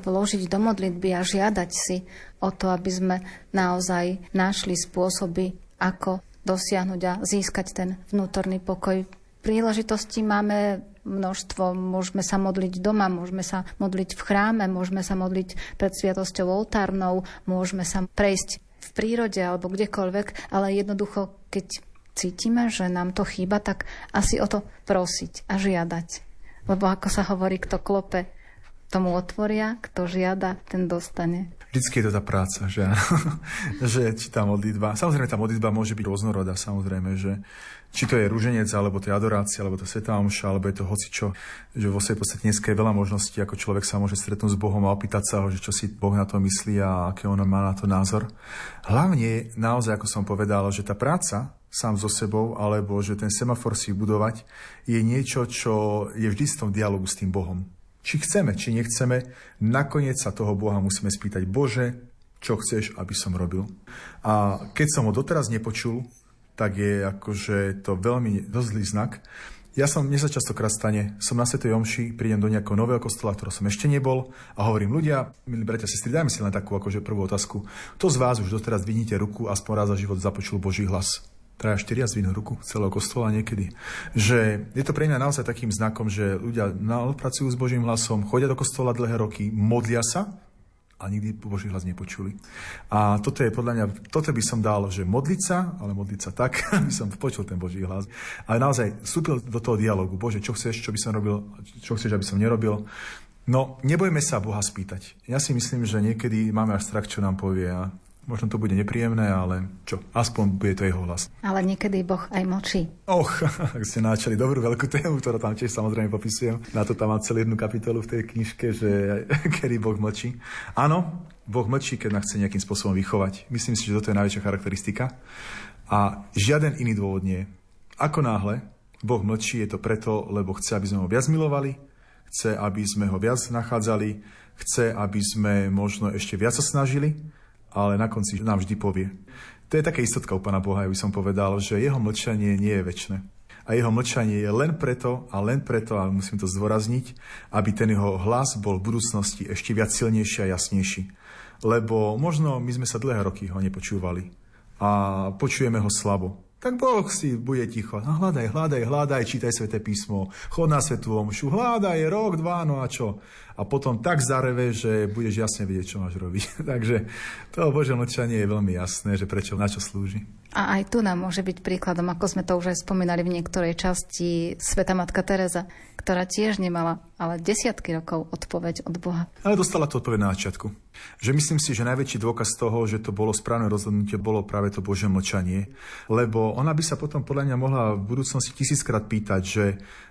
Vložiť 0.00 0.48
do 0.48 0.58
modlitby 0.58 1.14
a 1.14 1.22
žiadať 1.22 1.70
si 1.70 2.02
o 2.40 2.48
to, 2.50 2.72
aby 2.72 2.90
sme 2.90 3.16
naozaj 3.52 4.32
našli 4.32 4.74
spôsoby, 4.74 5.54
ako 5.78 6.24
dosiahnuť 6.42 7.00
a 7.04 7.12
získať 7.20 7.66
ten 7.76 7.88
vnútorný 8.08 8.58
pokoj. 8.58 9.04
Príležitosti 9.40 10.20
máme 10.20 10.84
množstvo. 11.04 11.72
Môžeme 11.72 12.20
sa 12.20 12.36
modliť 12.36 12.80
doma, 12.80 13.08
môžeme 13.08 13.40
sa 13.40 13.64
modliť 13.80 14.16
v 14.16 14.20
chráme, 14.20 14.64
môžeme 14.68 15.00
sa 15.00 15.16
modliť 15.16 15.80
pred 15.80 15.92
sviatosťou 15.96 16.44
oltárnou, 16.48 17.24
môžeme 17.48 17.84
sa 17.88 18.04
prejsť 18.04 18.60
v 18.60 18.88
prírode 18.92 19.40
alebo 19.40 19.72
kdekoľvek, 19.72 20.52
ale 20.52 20.76
jednoducho, 20.76 21.32
keď 21.48 21.84
cítime, 22.16 22.68
že 22.68 22.92
nám 22.92 23.16
to 23.16 23.24
chýba, 23.24 23.60
tak 23.64 23.88
asi 24.12 24.40
o 24.40 24.46
to 24.48 24.64
prosiť 24.84 25.48
a 25.48 25.56
žiadať. 25.56 26.08
Lebo 26.68 26.84
ako 26.88 27.08
sa 27.08 27.24
hovorí, 27.32 27.56
kto 27.56 27.80
klope, 27.80 28.28
tomu 28.90 29.14
otvoria, 29.14 29.78
kto 29.78 30.10
žiada, 30.10 30.58
ten 30.66 30.90
dostane. 30.90 31.54
Vždycky 31.70 32.02
je 32.02 32.04
to 32.10 32.12
tá 32.18 32.22
práca, 32.22 32.66
že, 32.66 32.82
že 33.94 34.10
či 34.18 34.26
tá 34.34 34.42
modlitba, 34.42 34.98
samozrejme 34.98 35.30
tá 35.30 35.38
modlitba 35.38 35.70
môže 35.70 35.94
byť 35.94 36.02
rôznorodá, 36.02 36.58
samozrejme, 36.58 37.14
že 37.14 37.38
či 37.90 38.06
to 38.06 38.18
je 38.18 38.30
rúženec, 38.30 38.66
alebo 38.74 38.98
to 38.98 39.10
je 39.10 39.18
adorácia, 39.18 39.62
alebo 39.62 39.78
to 39.78 39.86
je 39.86 39.94
svetá 39.98 40.14
omša, 40.18 40.50
alebo 40.50 40.70
je 40.70 40.78
to 40.78 40.86
hocičo, 40.86 41.26
že 41.74 41.90
vo 41.90 41.98
svojej 42.02 42.18
podstate 42.18 42.42
dneska 42.46 42.70
je 42.70 42.78
veľa 42.78 42.94
možností, 42.94 43.38
ako 43.42 43.58
človek 43.58 43.82
sa 43.86 43.98
môže 43.98 44.14
stretnúť 44.14 44.54
s 44.54 44.58
Bohom 44.58 44.82
a 44.86 44.94
opýtať 44.94 45.26
sa 45.26 45.36
ho, 45.42 45.50
že 45.50 45.62
čo 45.62 45.74
si 45.74 45.90
Boh 45.90 46.14
na 46.14 46.26
to 46.26 46.38
myslí 46.38 46.78
a 46.82 47.14
aké 47.14 47.26
on 47.26 47.42
má 47.46 47.66
na 47.66 47.74
to 47.74 47.90
názor. 47.90 48.30
Hlavne, 48.86 49.54
naozaj, 49.58 49.98
ako 49.98 50.06
som 50.06 50.22
povedal, 50.22 50.70
že 50.70 50.86
tá 50.86 50.94
práca 50.94 51.54
sám 51.70 51.98
so 51.98 52.10
sebou, 52.10 52.58
alebo 52.58 52.98
že 53.02 53.18
ten 53.18 53.30
semafor 53.30 53.78
si 53.78 53.94
budovať, 53.94 54.42
je 54.86 54.98
niečo, 55.02 55.46
čo 55.46 56.06
je 56.14 56.26
vždy 56.26 56.44
v 56.46 56.58
tom 56.58 56.70
dialogu 56.74 57.06
s 57.06 57.18
tým 57.18 57.30
Bohom. 57.30 57.66
Či 58.00 58.24
chceme, 58.24 58.56
či 58.56 58.72
nechceme, 58.72 59.28
nakoniec 59.60 60.16
sa 60.16 60.32
toho 60.32 60.56
Boha 60.56 60.80
musíme 60.80 61.12
spýtať, 61.12 61.44
Bože, 61.44 62.00
čo 62.40 62.56
chceš, 62.56 62.96
aby 62.96 63.12
som 63.12 63.36
robil. 63.36 63.68
A 64.24 64.64
keď 64.72 64.88
som 64.88 65.04
ho 65.06 65.12
doteraz 65.12 65.52
nepočul, 65.52 66.08
tak 66.56 66.80
je 66.80 67.04
akože 67.04 67.84
to 67.84 67.96
veľmi 67.96 68.48
dosť 68.48 68.68
zlý 68.72 68.84
znak. 68.84 69.12
Ja 69.78 69.86
som, 69.86 70.02
mne 70.02 70.18
sa 70.18 70.26
častokrát 70.26 70.72
stane, 70.72 71.14
som 71.22 71.38
na 71.38 71.46
Svetej 71.46 71.72
Omši, 71.72 72.18
prídem 72.18 72.42
do 72.42 72.50
nejakého 72.50 72.74
nového 72.74 72.98
kostola, 72.98 73.38
ktorého 73.38 73.54
som 73.54 73.70
ešte 73.70 73.86
nebol 73.86 74.34
a 74.58 74.66
hovorím 74.66 74.98
ľudia, 74.98 75.30
milí 75.46 75.62
bratia, 75.62 75.86
sestry, 75.86 76.10
dajme 76.10 76.26
si 76.26 76.42
len 76.42 76.50
takú 76.50 76.74
akože 76.74 77.06
prvú 77.06 77.30
otázku. 77.30 77.62
Kto 77.94 78.06
z 78.10 78.16
vás 78.18 78.42
už 78.42 78.50
doteraz 78.50 78.82
vidíte 78.82 79.14
ruku 79.14 79.46
a 79.46 79.54
aspoň 79.54 79.72
raz 79.78 79.88
za 79.94 79.96
život 80.00 80.18
započul 80.18 80.58
Boží 80.58 80.82
hlas? 80.90 81.29
Traja, 81.60 81.76
štyria 81.76 82.08
zvinú 82.08 82.32
ruku 82.32 82.56
celého 82.64 82.88
kostola 82.88 83.28
niekedy. 83.28 83.68
Že 84.16 84.72
je 84.72 84.84
to 84.84 84.96
pre 84.96 85.04
mňa 85.04 85.20
naozaj 85.20 85.44
takým 85.44 85.68
znakom, 85.68 86.08
že 86.08 86.40
ľudia 86.40 86.72
pracujú 87.20 87.52
s 87.52 87.60
Božím 87.60 87.84
hlasom, 87.84 88.24
chodia 88.24 88.48
do 88.48 88.56
kostola 88.56 88.96
dlhé 88.96 89.20
roky, 89.20 89.52
modlia 89.52 90.00
sa 90.00 90.32
a 91.00 91.08
nikdy 91.08 91.32
Boží 91.36 91.68
hlas 91.72 91.84
nepočuli. 91.88 92.36
A 92.92 93.16
toto 93.24 93.40
je 93.40 93.48
podľa 93.48 93.72
mňa, 93.72 93.84
toto 94.12 94.32
by 94.32 94.42
som 94.44 94.60
dal, 94.60 94.88
že 94.92 95.08
modliť 95.08 95.40
sa, 95.40 95.76
ale 95.80 95.96
modliť 95.96 96.20
sa 96.20 96.30
tak, 96.32 96.64
aby 96.76 96.92
som 96.92 97.12
počul 97.12 97.44
ten 97.44 97.56
Boží 97.56 97.80
hlas. 97.84 98.04
Ale 98.44 98.60
naozaj 98.60 99.04
vstúpil 99.04 99.40
do 99.44 99.60
toho 99.60 99.80
dialogu. 99.80 100.20
Bože, 100.20 100.44
čo 100.44 100.52
chceš, 100.52 100.80
čo 100.80 100.92
by 100.92 101.00
som 101.00 101.16
robil, 101.16 101.44
čo 101.80 101.96
chceš, 101.96 102.16
aby 102.16 102.24
som 102.24 102.36
nerobil. 102.36 102.84
No, 103.48 103.80
nebojme 103.80 104.20
sa 104.20 104.44
Boha 104.44 104.60
spýtať. 104.60 105.16
Ja 105.24 105.40
si 105.40 105.56
myslím, 105.56 105.88
že 105.88 106.04
niekedy 106.04 106.52
máme 106.52 106.76
až 106.76 106.92
strach, 106.92 107.08
čo 107.08 107.24
nám 107.24 107.40
povie 107.40 107.72
a 107.72 107.88
Možno 108.28 108.52
to 108.52 108.60
bude 108.60 108.76
nepríjemné, 108.76 109.32
ale 109.32 109.66
čo, 109.88 109.98
aspoň 110.12 110.60
bude 110.60 110.76
to 110.76 110.84
jeho 110.84 111.02
hlas. 111.08 111.32
Ale 111.40 111.64
niekedy 111.64 112.04
Boh 112.04 112.20
aj 112.28 112.44
močí. 112.44 112.80
Och, 113.08 113.32
ak 113.76 113.82
ste 113.82 114.04
náčali 114.04 114.36
dobrú 114.36 114.60
veľkú 114.60 114.86
tému, 114.86 115.18
ktorú 115.18 115.40
tam 115.40 115.56
tiež 115.56 115.72
samozrejme 115.72 116.12
popisujem. 116.12 116.60
Na 116.76 116.84
to 116.84 116.92
tam 116.92 117.10
mám 117.10 117.24
celú 117.24 117.42
jednu 117.42 117.56
kapitolu 117.56 118.04
v 118.04 118.10
tej 118.12 118.22
knižke, 118.28 118.66
že 118.76 118.90
kedy 119.58 119.80
Boh 119.80 119.96
mlčí. 119.96 120.36
Áno, 120.76 121.26
Boh 121.48 121.66
mlčí, 121.66 121.96
keď 121.96 122.20
nás 122.20 122.24
chce 122.28 122.44
nejakým 122.44 122.62
spôsobom 122.62 122.94
vychovať. 122.94 123.48
Myslím 123.48 123.74
si, 123.74 123.88
že 123.88 123.96
toto 123.96 124.12
je 124.12 124.18
najväčšia 124.20 124.44
charakteristika. 124.44 125.16
A 125.90 126.22
žiaden 126.36 126.78
iný 126.78 126.94
dôvod 126.94 127.26
nie. 127.26 127.48
Ako 127.98 128.22
náhle 128.22 128.62
Boh 129.00 129.24
mlčí, 129.24 129.64
je 129.64 129.74
to 129.74 129.78
preto, 129.80 130.28
lebo 130.28 130.52
chce, 130.54 130.76
aby 130.76 130.86
sme 130.86 131.02
ho 131.02 131.08
viac 131.08 131.24
milovali, 131.26 131.74
chce, 132.30 132.52
aby 132.54 132.84
sme 132.84 133.08
ho 133.08 133.16
viac 133.16 133.40
nachádzali, 133.48 134.22
chce, 134.60 134.92
aby 134.92 135.20
sme 135.24 135.54
možno 135.72 136.12
ešte 136.12 136.36
viac 136.36 136.52
sa 136.52 136.62
snažili, 136.62 137.16
ale 137.74 137.98
na 137.98 138.10
konci 138.10 138.38
nám 138.42 138.62
vždy 138.62 138.74
povie. 138.76 139.08
To 139.70 139.78
je 139.78 139.86
taká 139.86 140.02
istotka 140.02 140.34
u 140.34 140.42
Pána 140.42 140.58
Boha, 140.58 140.82
ja 140.82 140.90
by 140.90 140.98
som 140.98 141.14
povedal, 141.14 141.54
že 141.62 141.78
jeho 141.78 142.02
mlčanie 142.02 142.58
nie 142.58 142.74
je 142.74 142.82
väčšie. 142.82 143.16
A 143.70 143.78
jeho 143.78 143.94
mlčanie 143.94 144.42
je 144.42 144.50
len 144.50 144.74
preto 144.74 145.30
a 145.30 145.38
len 145.38 145.62
preto, 145.62 145.94
a 145.94 146.10
musím 146.10 146.42
to 146.42 146.50
zdôrazniť, 146.50 147.14
aby 147.54 147.70
ten 147.70 147.94
jeho 147.94 148.18
hlas 148.18 148.58
bol 148.58 148.82
v 148.82 148.90
budúcnosti 148.90 149.46
ešte 149.46 149.70
viac 149.70 149.94
silnejší 149.94 150.42
a 150.42 150.58
jasnejší. 150.58 151.06
Lebo 151.62 152.18
možno 152.18 152.58
my 152.58 152.72
sme 152.82 152.86
sa 152.88 152.98
dlhé 152.98 153.22
roky 153.22 153.46
ho 153.46 153.62
nepočúvali 153.62 154.34
a 154.82 154.90
počujeme 155.38 155.78
ho 155.78 155.86
slabo 155.86 156.49
tak 156.60 156.76
Boh 156.76 157.08
si 157.08 157.40
bude 157.40 157.64
ticho. 157.72 158.04
No 158.04 158.20
hľadaj, 158.20 158.52
hľadaj, 158.52 158.82
hľadaj, 158.84 159.24
čítaj 159.24 159.52
sveté 159.56 159.80
písmo, 159.80 160.28
chod 160.52 160.68
na 160.68 160.84
svetú 160.84 161.16
omšu, 161.16 161.48
hľadaj, 161.48 162.04
rok, 162.12 162.36
dva, 162.36 162.68
no 162.68 162.84
a 162.84 162.86
čo? 162.86 163.16
A 163.56 163.64
potom 163.64 164.04
tak 164.04 164.20
zareve, 164.20 164.76
že 164.76 165.08
budeš 165.08 165.40
jasne 165.48 165.64
vidieť, 165.64 165.86
čo 165.88 166.00
máš 166.04 166.20
robiť. 166.20 166.44
Takže 166.70 167.08
to 167.56 167.72
Bože 167.72 167.96
mlčanie 167.96 168.44
je 168.44 168.52
veľmi 168.52 168.76
jasné, 168.76 169.16
že 169.16 169.24
prečo, 169.24 169.56
na 169.56 169.72
čo 169.72 169.80
slúži. 169.80 170.39
A 170.50 170.78
aj 170.78 170.90
tu 170.90 170.98
nám 170.98 171.22
môže 171.22 171.46
byť 171.46 171.62
príkladom, 171.62 172.10
ako 172.10 172.26
sme 172.26 172.42
to 172.42 172.58
už 172.58 172.74
aj 172.74 172.82
spomínali 172.82 173.22
v 173.22 173.38
niektorej 173.38 173.78
časti, 173.78 174.58
Sveta 174.58 174.98
Matka 174.98 175.22
Teresa, 175.22 175.70
ktorá 175.94 176.26
tiež 176.26 176.58
nemala 176.58 176.98
ale 177.22 177.38
desiatky 177.38 177.94
rokov 177.94 178.26
odpoveď 178.34 178.82
od 178.88 178.96
Boha. 178.98 179.30
Ale 179.46 179.54
dostala 179.54 179.86
to 179.86 180.02
odpoveď 180.02 180.18
na 180.18 180.32
začiatku. 180.34 180.72
Že 181.22 181.30
myslím 181.38 181.58
si, 181.62 181.70
že 181.70 181.86
najväčší 181.86 182.18
dôkaz 182.18 182.58
toho, 182.58 182.82
že 182.88 182.98
to 182.98 183.14
bolo 183.14 183.30
správne 183.30 183.70
rozhodnutie, 183.70 184.18
bolo 184.18 184.42
práve 184.42 184.74
to 184.74 184.82
Bože 184.82 185.06
mlčanie. 185.06 185.70
Lebo 186.10 186.50
ona 186.58 186.74
by 186.74 186.82
sa 186.82 186.98
potom 186.98 187.22
podľa 187.22 187.52
mňa 187.52 187.56
mohla 187.56 187.84
v 187.94 188.02
budúcnosti 188.10 188.50
tisíckrát 188.50 189.06
pýtať, 189.06 189.42
že 189.46 189.64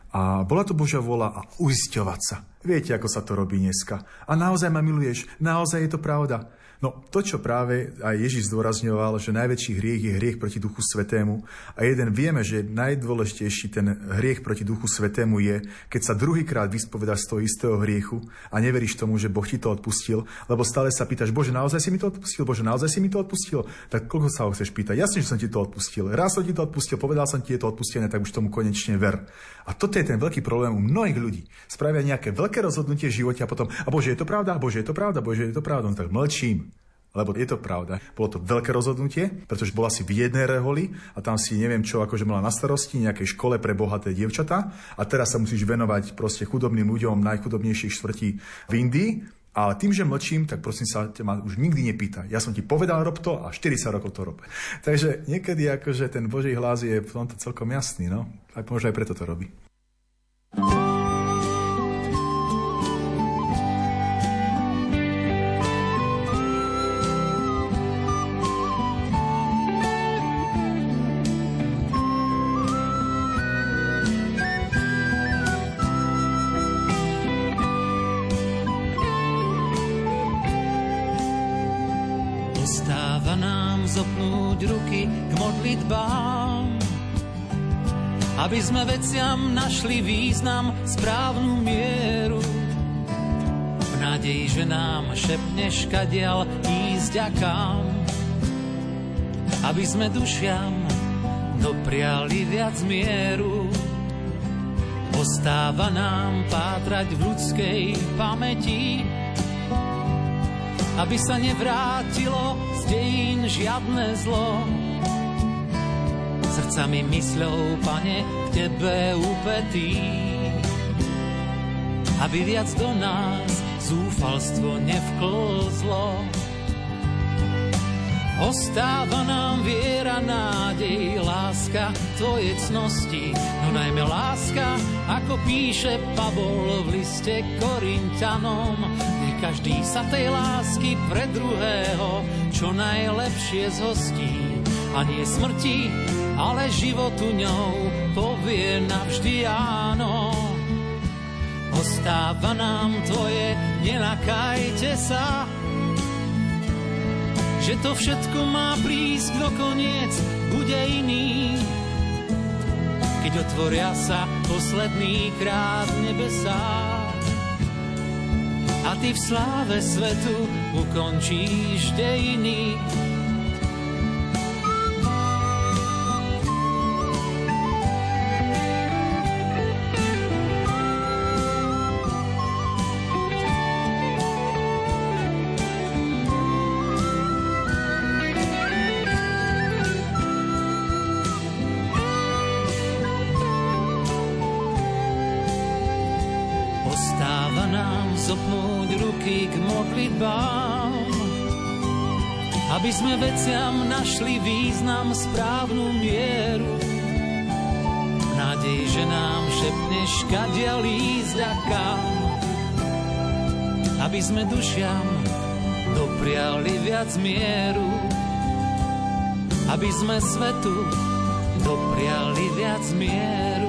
a 0.10 0.42
bola 0.42 0.66
to 0.66 0.74
Božia 0.74 0.98
vola 0.98 1.30
a 1.30 1.46
uisťovať 1.62 2.20
sa. 2.26 2.42
Viete, 2.66 2.98
ako 2.98 3.06
sa 3.06 3.22
to 3.22 3.38
robí 3.38 3.62
dneska. 3.62 4.02
A 4.26 4.34
naozaj 4.34 4.74
ma 4.74 4.82
miluješ, 4.82 5.30
naozaj 5.38 5.86
je 5.86 5.92
to 5.94 6.02
pravda. 6.02 6.50
No 6.80 6.96
to, 7.12 7.20
čo 7.20 7.44
práve 7.44 7.92
aj 8.00 8.16
Ježiš 8.16 8.48
zdôrazňoval, 8.48 9.20
že 9.20 9.36
najväčší 9.36 9.84
hriech 9.84 10.00
je 10.00 10.14
hriech 10.16 10.38
proti 10.40 10.64
Duchu 10.64 10.80
Svetému 10.80 11.44
a 11.76 11.84
jeden 11.84 12.16
vieme, 12.16 12.40
že 12.40 12.64
najdôležitejší 12.64 13.68
ten 13.68 14.00
hriech 14.16 14.40
proti 14.40 14.64
Duchu 14.64 14.88
Svetému 14.88 15.44
je, 15.44 15.60
keď 15.92 16.02
sa 16.08 16.16
druhýkrát 16.16 16.72
vyspovedáš 16.72 17.28
z 17.28 17.36
toho 17.36 17.44
istého 17.44 17.76
hriechu 17.84 18.24
a 18.48 18.64
neveríš 18.64 18.96
tomu, 18.96 19.20
že 19.20 19.28
Boh 19.28 19.44
ti 19.44 19.60
to 19.60 19.76
odpustil, 19.76 20.24
lebo 20.48 20.64
stále 20.64 20.88
sa 20.88 21.04
pýtaš, 21.04 21.36
Bože, 21.36 21.52
naozaj 21.52 21.84
si 21.84 21.92
mi 21.92 22.00
to 22.00 22.16
odpustil, 22.16 22.48
Bože, 22.48 22.64
naozaj 22.64 22.88
si 22.88 23.04
mi 23.04 23.12
to 23.12 23.20
odpustil, 23.20 23.68
tak 23.92 24.08
koľko 24.08 24.32
sa 24.32 24.48
ho 24.48 24.56
chceš 24.56 24.72
pýtať? 24.72 25.04
Jasne, 25.04 25.20
že 25.20 25.36
som 25.36 25.36
ti 25.36 25.52
to 25.52 25.60
odpustil. 25.60 26.08
Raz 26.16 26.40
som 26.40 26.48
ti 26.48 26.56
to 26.56 26.64
odpustil, 26.64 26.96
povedal 26.96 27.28
som 27.28 27.44
ti, 27.44 27.60
je 27.60 27.60
to 27.60 27.76
odpustené, 27.76 28.08
tak 28.08 28.24
už 28.24 28.32
tomu 28.32 28.48
konečne 28.48 28.96
ver. 28.96 29.28
A 29.70 29.78
toto 29.78 30.02
je 30.02 30.10
ten 30.10 30.18
veľký 30.18 30.42
problém 30.42 30.74
u 30.74 30.82
mnohých 30.82 31.18
ľudí. 31.22 31.42
Spravia 31.70 32.02
nejaké 32.02 32.34
veľké 32.34 32.66
rozhodnutie 32.66 33.14
v 33.14 33.22
živote 33.22 33.46
a 33.46 33.48
potom, 33.48 33.70
a 33.70 33.90
Bože, 33.94 34.18
je 34.18 34.18
to 34.18 34.26
pravda, 34.26 34.58
Bože, 34.58 34.82
je 34.82 34.88
to 34.90 34.98
pravda, 34.98 35.22
Bože, 35.22 35.46
je 35.46 35.54
to 35.54 35.62
pravda, 35.62 35.94
no 35.94 35.96
tak 35.96 36.10
mlčím. 36.10 36.74
Lebo 37.10 37.34
je 37.34 37.46
to 37.50 37.58
pravda. 37.58 37.98
Bolo 38.14 38.38
to 38.38 38.38
veľké 38.38 38.70
rozhodnutie, 38.70 39.34
pretože 39.50 39.74
bola 39.74 39.90
si 39.90 40.06
v 40.06 40.30
jednej 40.30 40.46
reholi 40.46 40.94
a 41.18 41.26
tam 41.26 41.42
si 41.42 41.58
neviem 41.58 41.82
čo, 41.82 42.06
akože 42.06 42.22
mala 42.22 42.46
na 42.46 42.54
starosti 42.54 43.02
nejakej 43.02 43.34
škole 43.34 43.58
pre 43.58 43.74
bohaté 43.74 44.14
dievčatá 44.14 44.70
a 44.94 45.02
teraz 45.10 45.34
sa 45.34 45.42
musíš 45.42 45.66
venovať 45.66 46.14
proste 46.14 46.46
chudobným 46.46 46.86
ľuďom 46.86 47.18
najchudobnejších 47.26 47.94
štvrtí 47.98 48.30
v 48.70 48.74
Indii 48.78 49.10
ale 49.54 49.74
tým, 49.76 49.92
že 49.92 50.06
mlčím, 50.06 50.46
tak 50.46 50.62
prosím 50.62 50.86
sa, 50.86 51.10
ťa 51.10 51.24
ma 51.26 51.42
už 51.42 51.58
nikdy 51.58 51.90
nepýta. 51.90 52.26
Ja 52.30 52.38
som 52.38 52.54
ti 52.54 52.62
povedal, 52.62 53.02
rob 53.02 53.18
to 53.20 53.42
a 53.42 53.50
40 53.50 53.96
rokov 53.96 54.12
to 54.14 54.22
rob. 54.24 54.38
Takže 54.88 55.26
niekedy 55.26 55.68
akože 55.70 56.10
ten 56.10 56.30
Boží 56.30 56.54
hlas 56.54 56.86
je 56.86 57.02
v 57.02 57.12
tomto 57.12 57.36
celkom 57.38 57.70
jasný, 57.74 58.08
no. 58.08 58.30
A 58.54 58.62
možno 58.66 58.94
aj 58.94 58.96
preto 58.96 59.14
to 59.18 59.26
robí. 59.26 59.50
thank 60.50 60.74
you 60.74 60.89
veciam 89.40 89.56
našli 89.56 90.02
význam, 90.04 90.76
správnu 90.84 91.64
mieru. 91.64 92.44
V 93.80 93.94
nádeji, 94.00 94.52
že 94.52 94.64
nám 94.68 95.16
šepneš 95.16 95.88
kadial 95.88 96.44
ísť 96.68 97.14
a 97.24 97.28
kam, 97.40 97.84
aby 99.64 99.84
sme 99.88 100.12
dušiam 100.12 100.76
dopriali 101.64 102.48
viac 102.48 102.76
mieru. 102.84 103.68
Ostáva 105.16 105.92
nám 105.92 106.48
pátrať 106.48 107.08
v 107.16 107.20
ľudskej 107.24 107.82
pamäti 108.16 109.04
aby 111.00 111.16
sa 111.16 111.40
nevrátilo 111.40 112.60
z 112.76 112.92
dejín 112.92 113.48
žiadne 113.48 114.20
zlo. 114.20 114.79
Srdcami 116.70 117.02
mysľou, 117.02 117.82
pane, 117.82 118.22
k 118.22 118.48
tebe 118.54 119.18
upetý, 119.18 119.98
aby 122.22 122.46
viac 122.46 122.70
do 122.78 122.94
nás 122.94 123.50
zúfalstvo 123.90 124.78
nevklzlo. 124.78 126.22
Ostáva 128.46 129.26
nám 129.26 129.66
viera, 129.66 130.22
nádej, 130.22 131.18
láska, 131.26 131.90
tvoje 132.22 132.54
cnosti, 132.62 133.34
no 133.66 133.74
najmä 133.74 134.06
láska, 134.06 134.78
ako 135.10 135.42
píše 135.50 135.98
Pavol 136.14 136.86
v 136.86 137.02
liste 137.02 137.42
Korintianom. 137.58 138.78
Nech 139.26 139.42
každý 139.42 139.82
sa 139.82 140.06
tej 140.14 140.30
lásky 140.30 140.94
pre 141.10 141.26
druhého 141.34 142.22
čo 142.54 142.70
najlepšie 142.70 143.74
zhostí. 143.74 144.62
A 144.94 145.02
nie 145.06 145.26
smrti, 145.26 145.90
ale 146.40 146.72
životu 146.72 147.36
ňou 147.36 147.76
povie 148.16 148.80
navždy 148.88 149.44
áno. 149.44 150.32
Ostáva 151.76 152.56
nám 152.56 152.96
tvoje, 153.04 153.60
nenakajte 153.84 154.96
sa, 154.96 155.44
že 157.60 157.76
to 157.84 157.92
všetko 157.92 158.40
má 158.48 158.80
prísť 158.80 159.36
do 159.36 159.50
koniec, 159.60 160.12
bude 160.56 160.80
iný. 160.80 161.60
Keď 163.20 163.34
otvoria 163.46 163.92
sa 163.94 164.24
posledný 164.48 165.36
krát 165.38 165.92
nebesá 166.02 166.64
a 168.90 168.96
ty 168.98 169.14
v 169.14 169.20
sláve 169.20 169.78
svetu 169.84 170.50
ukončíš 170.74 171.94
dejiny. 171.94 172.74
Aby 202.80 202.90
sme 202.96 203.20
veciam 203.20 203.86
našli 203.86 204.40
význam, 204.40 205.12
správnu 205.12 205.94
mieru. 206.00 206.74
Nádej, 208.40 208.80
že 208.88 209.04
nám 209.04 209.44
šepneš, 209.52 210.14
kadia 210.32 210.80
lísť 210.80 211.38
a 211.44 211.54
kam. 211.68 212.02
Aby 214.00 214.20
sme 214.24 214.48
dušiam 214.48 215.06
dopriali 215.94 216.74
viac 216.88 217.12
mieru. 217.20 217.90
Aby 219.70 219.90
sme 219.92 220.18
svetu 220.24 220.76
dopriali 221.68 222.46
viac 222.58 222.86
mieru. 222.96 223.69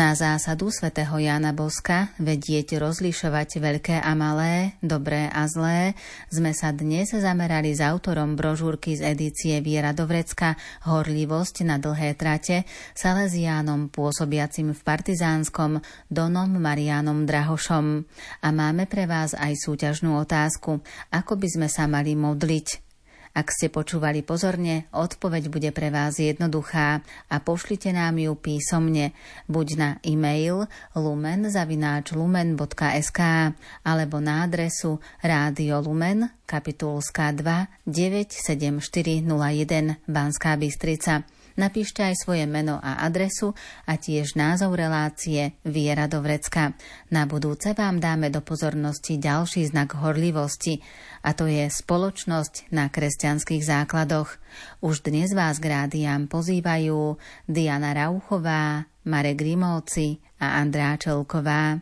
Na 0.00 0.16
zásadu 0.16 0.72
svätého 0.72 1.12
Jána 1.20 1.52
Boska 1.52 2.08
vedieť 2.16 2.80
rozlišovať 2.80 3.60
veľké 3.60 3.96
a 4.00 4.16
malé, 4.16 4.72
dobré 4.80 5.28
a 5.28 5.44
zlé 5.44 5.92
sme 6.32 6.56
sa 6.56 6.72
dnes 6.72 7.12
zamerali 7.12 7.76
s 7.76 7.84
autorom 7.84 8.32
brožúrky 8.32 8.96
z 8.96 9.12
edície 9.12 9.60
Viera 9.60 9.92
Dovrecka 9.92 10.56
Horlivosť 10.88 11.68
na 11.68 11.76
dlhé 11.76 12.16
trate 12.16 12.64
Salesiánom 12.96 13.92
pôsobiacim 13.92 14.72
v 14.72 14.80
Partizánskom 14.80 15.84
Donom 16.08 16.48
Marianom 16.48 17.28
Drahošom. 17.28 18.00
A 18.40 18.48
máme 18.56 18.88
pre 18.88 19.04
vás 19.04 19.36
aj 19.36 19.52
súťažnú 19.52 20.16
otázku, 20.16 20.80
ako 21.12 21.36
by 21.36 21.48
sme 21.60 21.68
sa 21.68 21.84
mali 21.84 22.16
modliť 22.16 22.89
ak 23.40 23.56
ste 23.56 23.72
počúvali 23.72 24.20
pozorne, 24.20 24.84
odpoveď 24.92 25.48
bude 25.48 25.72
pre 25.72 25.88
vás 25.88 26.20
jednoduchá 26.20 27.00
a 27.32 27.40
pošlite 27.40 27.88
nám 27.88 28.20
ju 28.20 28.36
písomne 28.36 29.16
buď 29.48 29.68
na 29.80 29.96
e-mail 30.04 30.68
lumen.lumen.sk 30.92 33.20
alebo 33.80 34.20
na 34.20 34.44
adresu 34.44 35.00
Rádio 35.24 35.80
Lumen, 35.80 36.28
kapitulská 36.44 37.32
2 37.32 37.88
97401 37.88 39.24
Banská 40.04 40.60
Bystrica. 40.60 41.39
Napíšte 41.60 42.00
aj 42.00 42.16
svoje 42.16 42.48
meno 42.48 42.80
a 42.80 43.04
adresu 43.04 43.52
a 43.84 44.00
tiež 44.00 44.32
názov 44.32 44.80
relácie 44.80 45.60
Viera 45.60 46.08
do 46.08 46.24
vrecka. 46.24 46.72
Na 47.12 47.28
budúce 47.28 47.76
vám 47.76 48.00
dáme 48.00 48.32
do 48.32 48.40
pozornosti 48.40 49.20
ďalší 49.20 49.68
znak 49.68 49.92
horlivosti 50.00 50.80
a 51.20 51.36
to 51.36 51.44
je 51.44 51.68
spoločnosť 51.68 52.72
na 52.72 52.88
kresťanských 52.88 53.60
základoch. 53.60 54.40
Už 54.80 55.04
dnes 55.04 55.36
vás 55.36 55.60
k 55.60 55.68
rádiám 55.68 56.32
pozývajú 56.32 57.20
Diana 57.44 57.92
Rauchová, 57.92 58.88
Marek 59.04 59.44
Grimovci 59.44 60.16
a 60.40 60.64
Andrá 60.64 60.96
Čelková. 60.96 61.76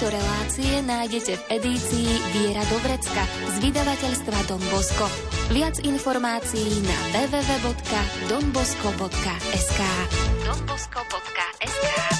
Tejto 0.00 0.16
relácie 0.16 0.80
nájdete 0.80 1.36
v 1.36 1.60
edícii 1.60 2.08
Viera 2.32 2.64
Dobrecka 2.72 3.20
z 3.52 3.60
vydavateľstva 3.60 4.48
Don 4.48 4.64
Bosco. 4.72 5.04
Viac 5.52 5.76
informácií 5.84 6.80
na 6.88 6.96
www.donbosco.sk 7.12 9.80
donbosco.sk 10.48 12.19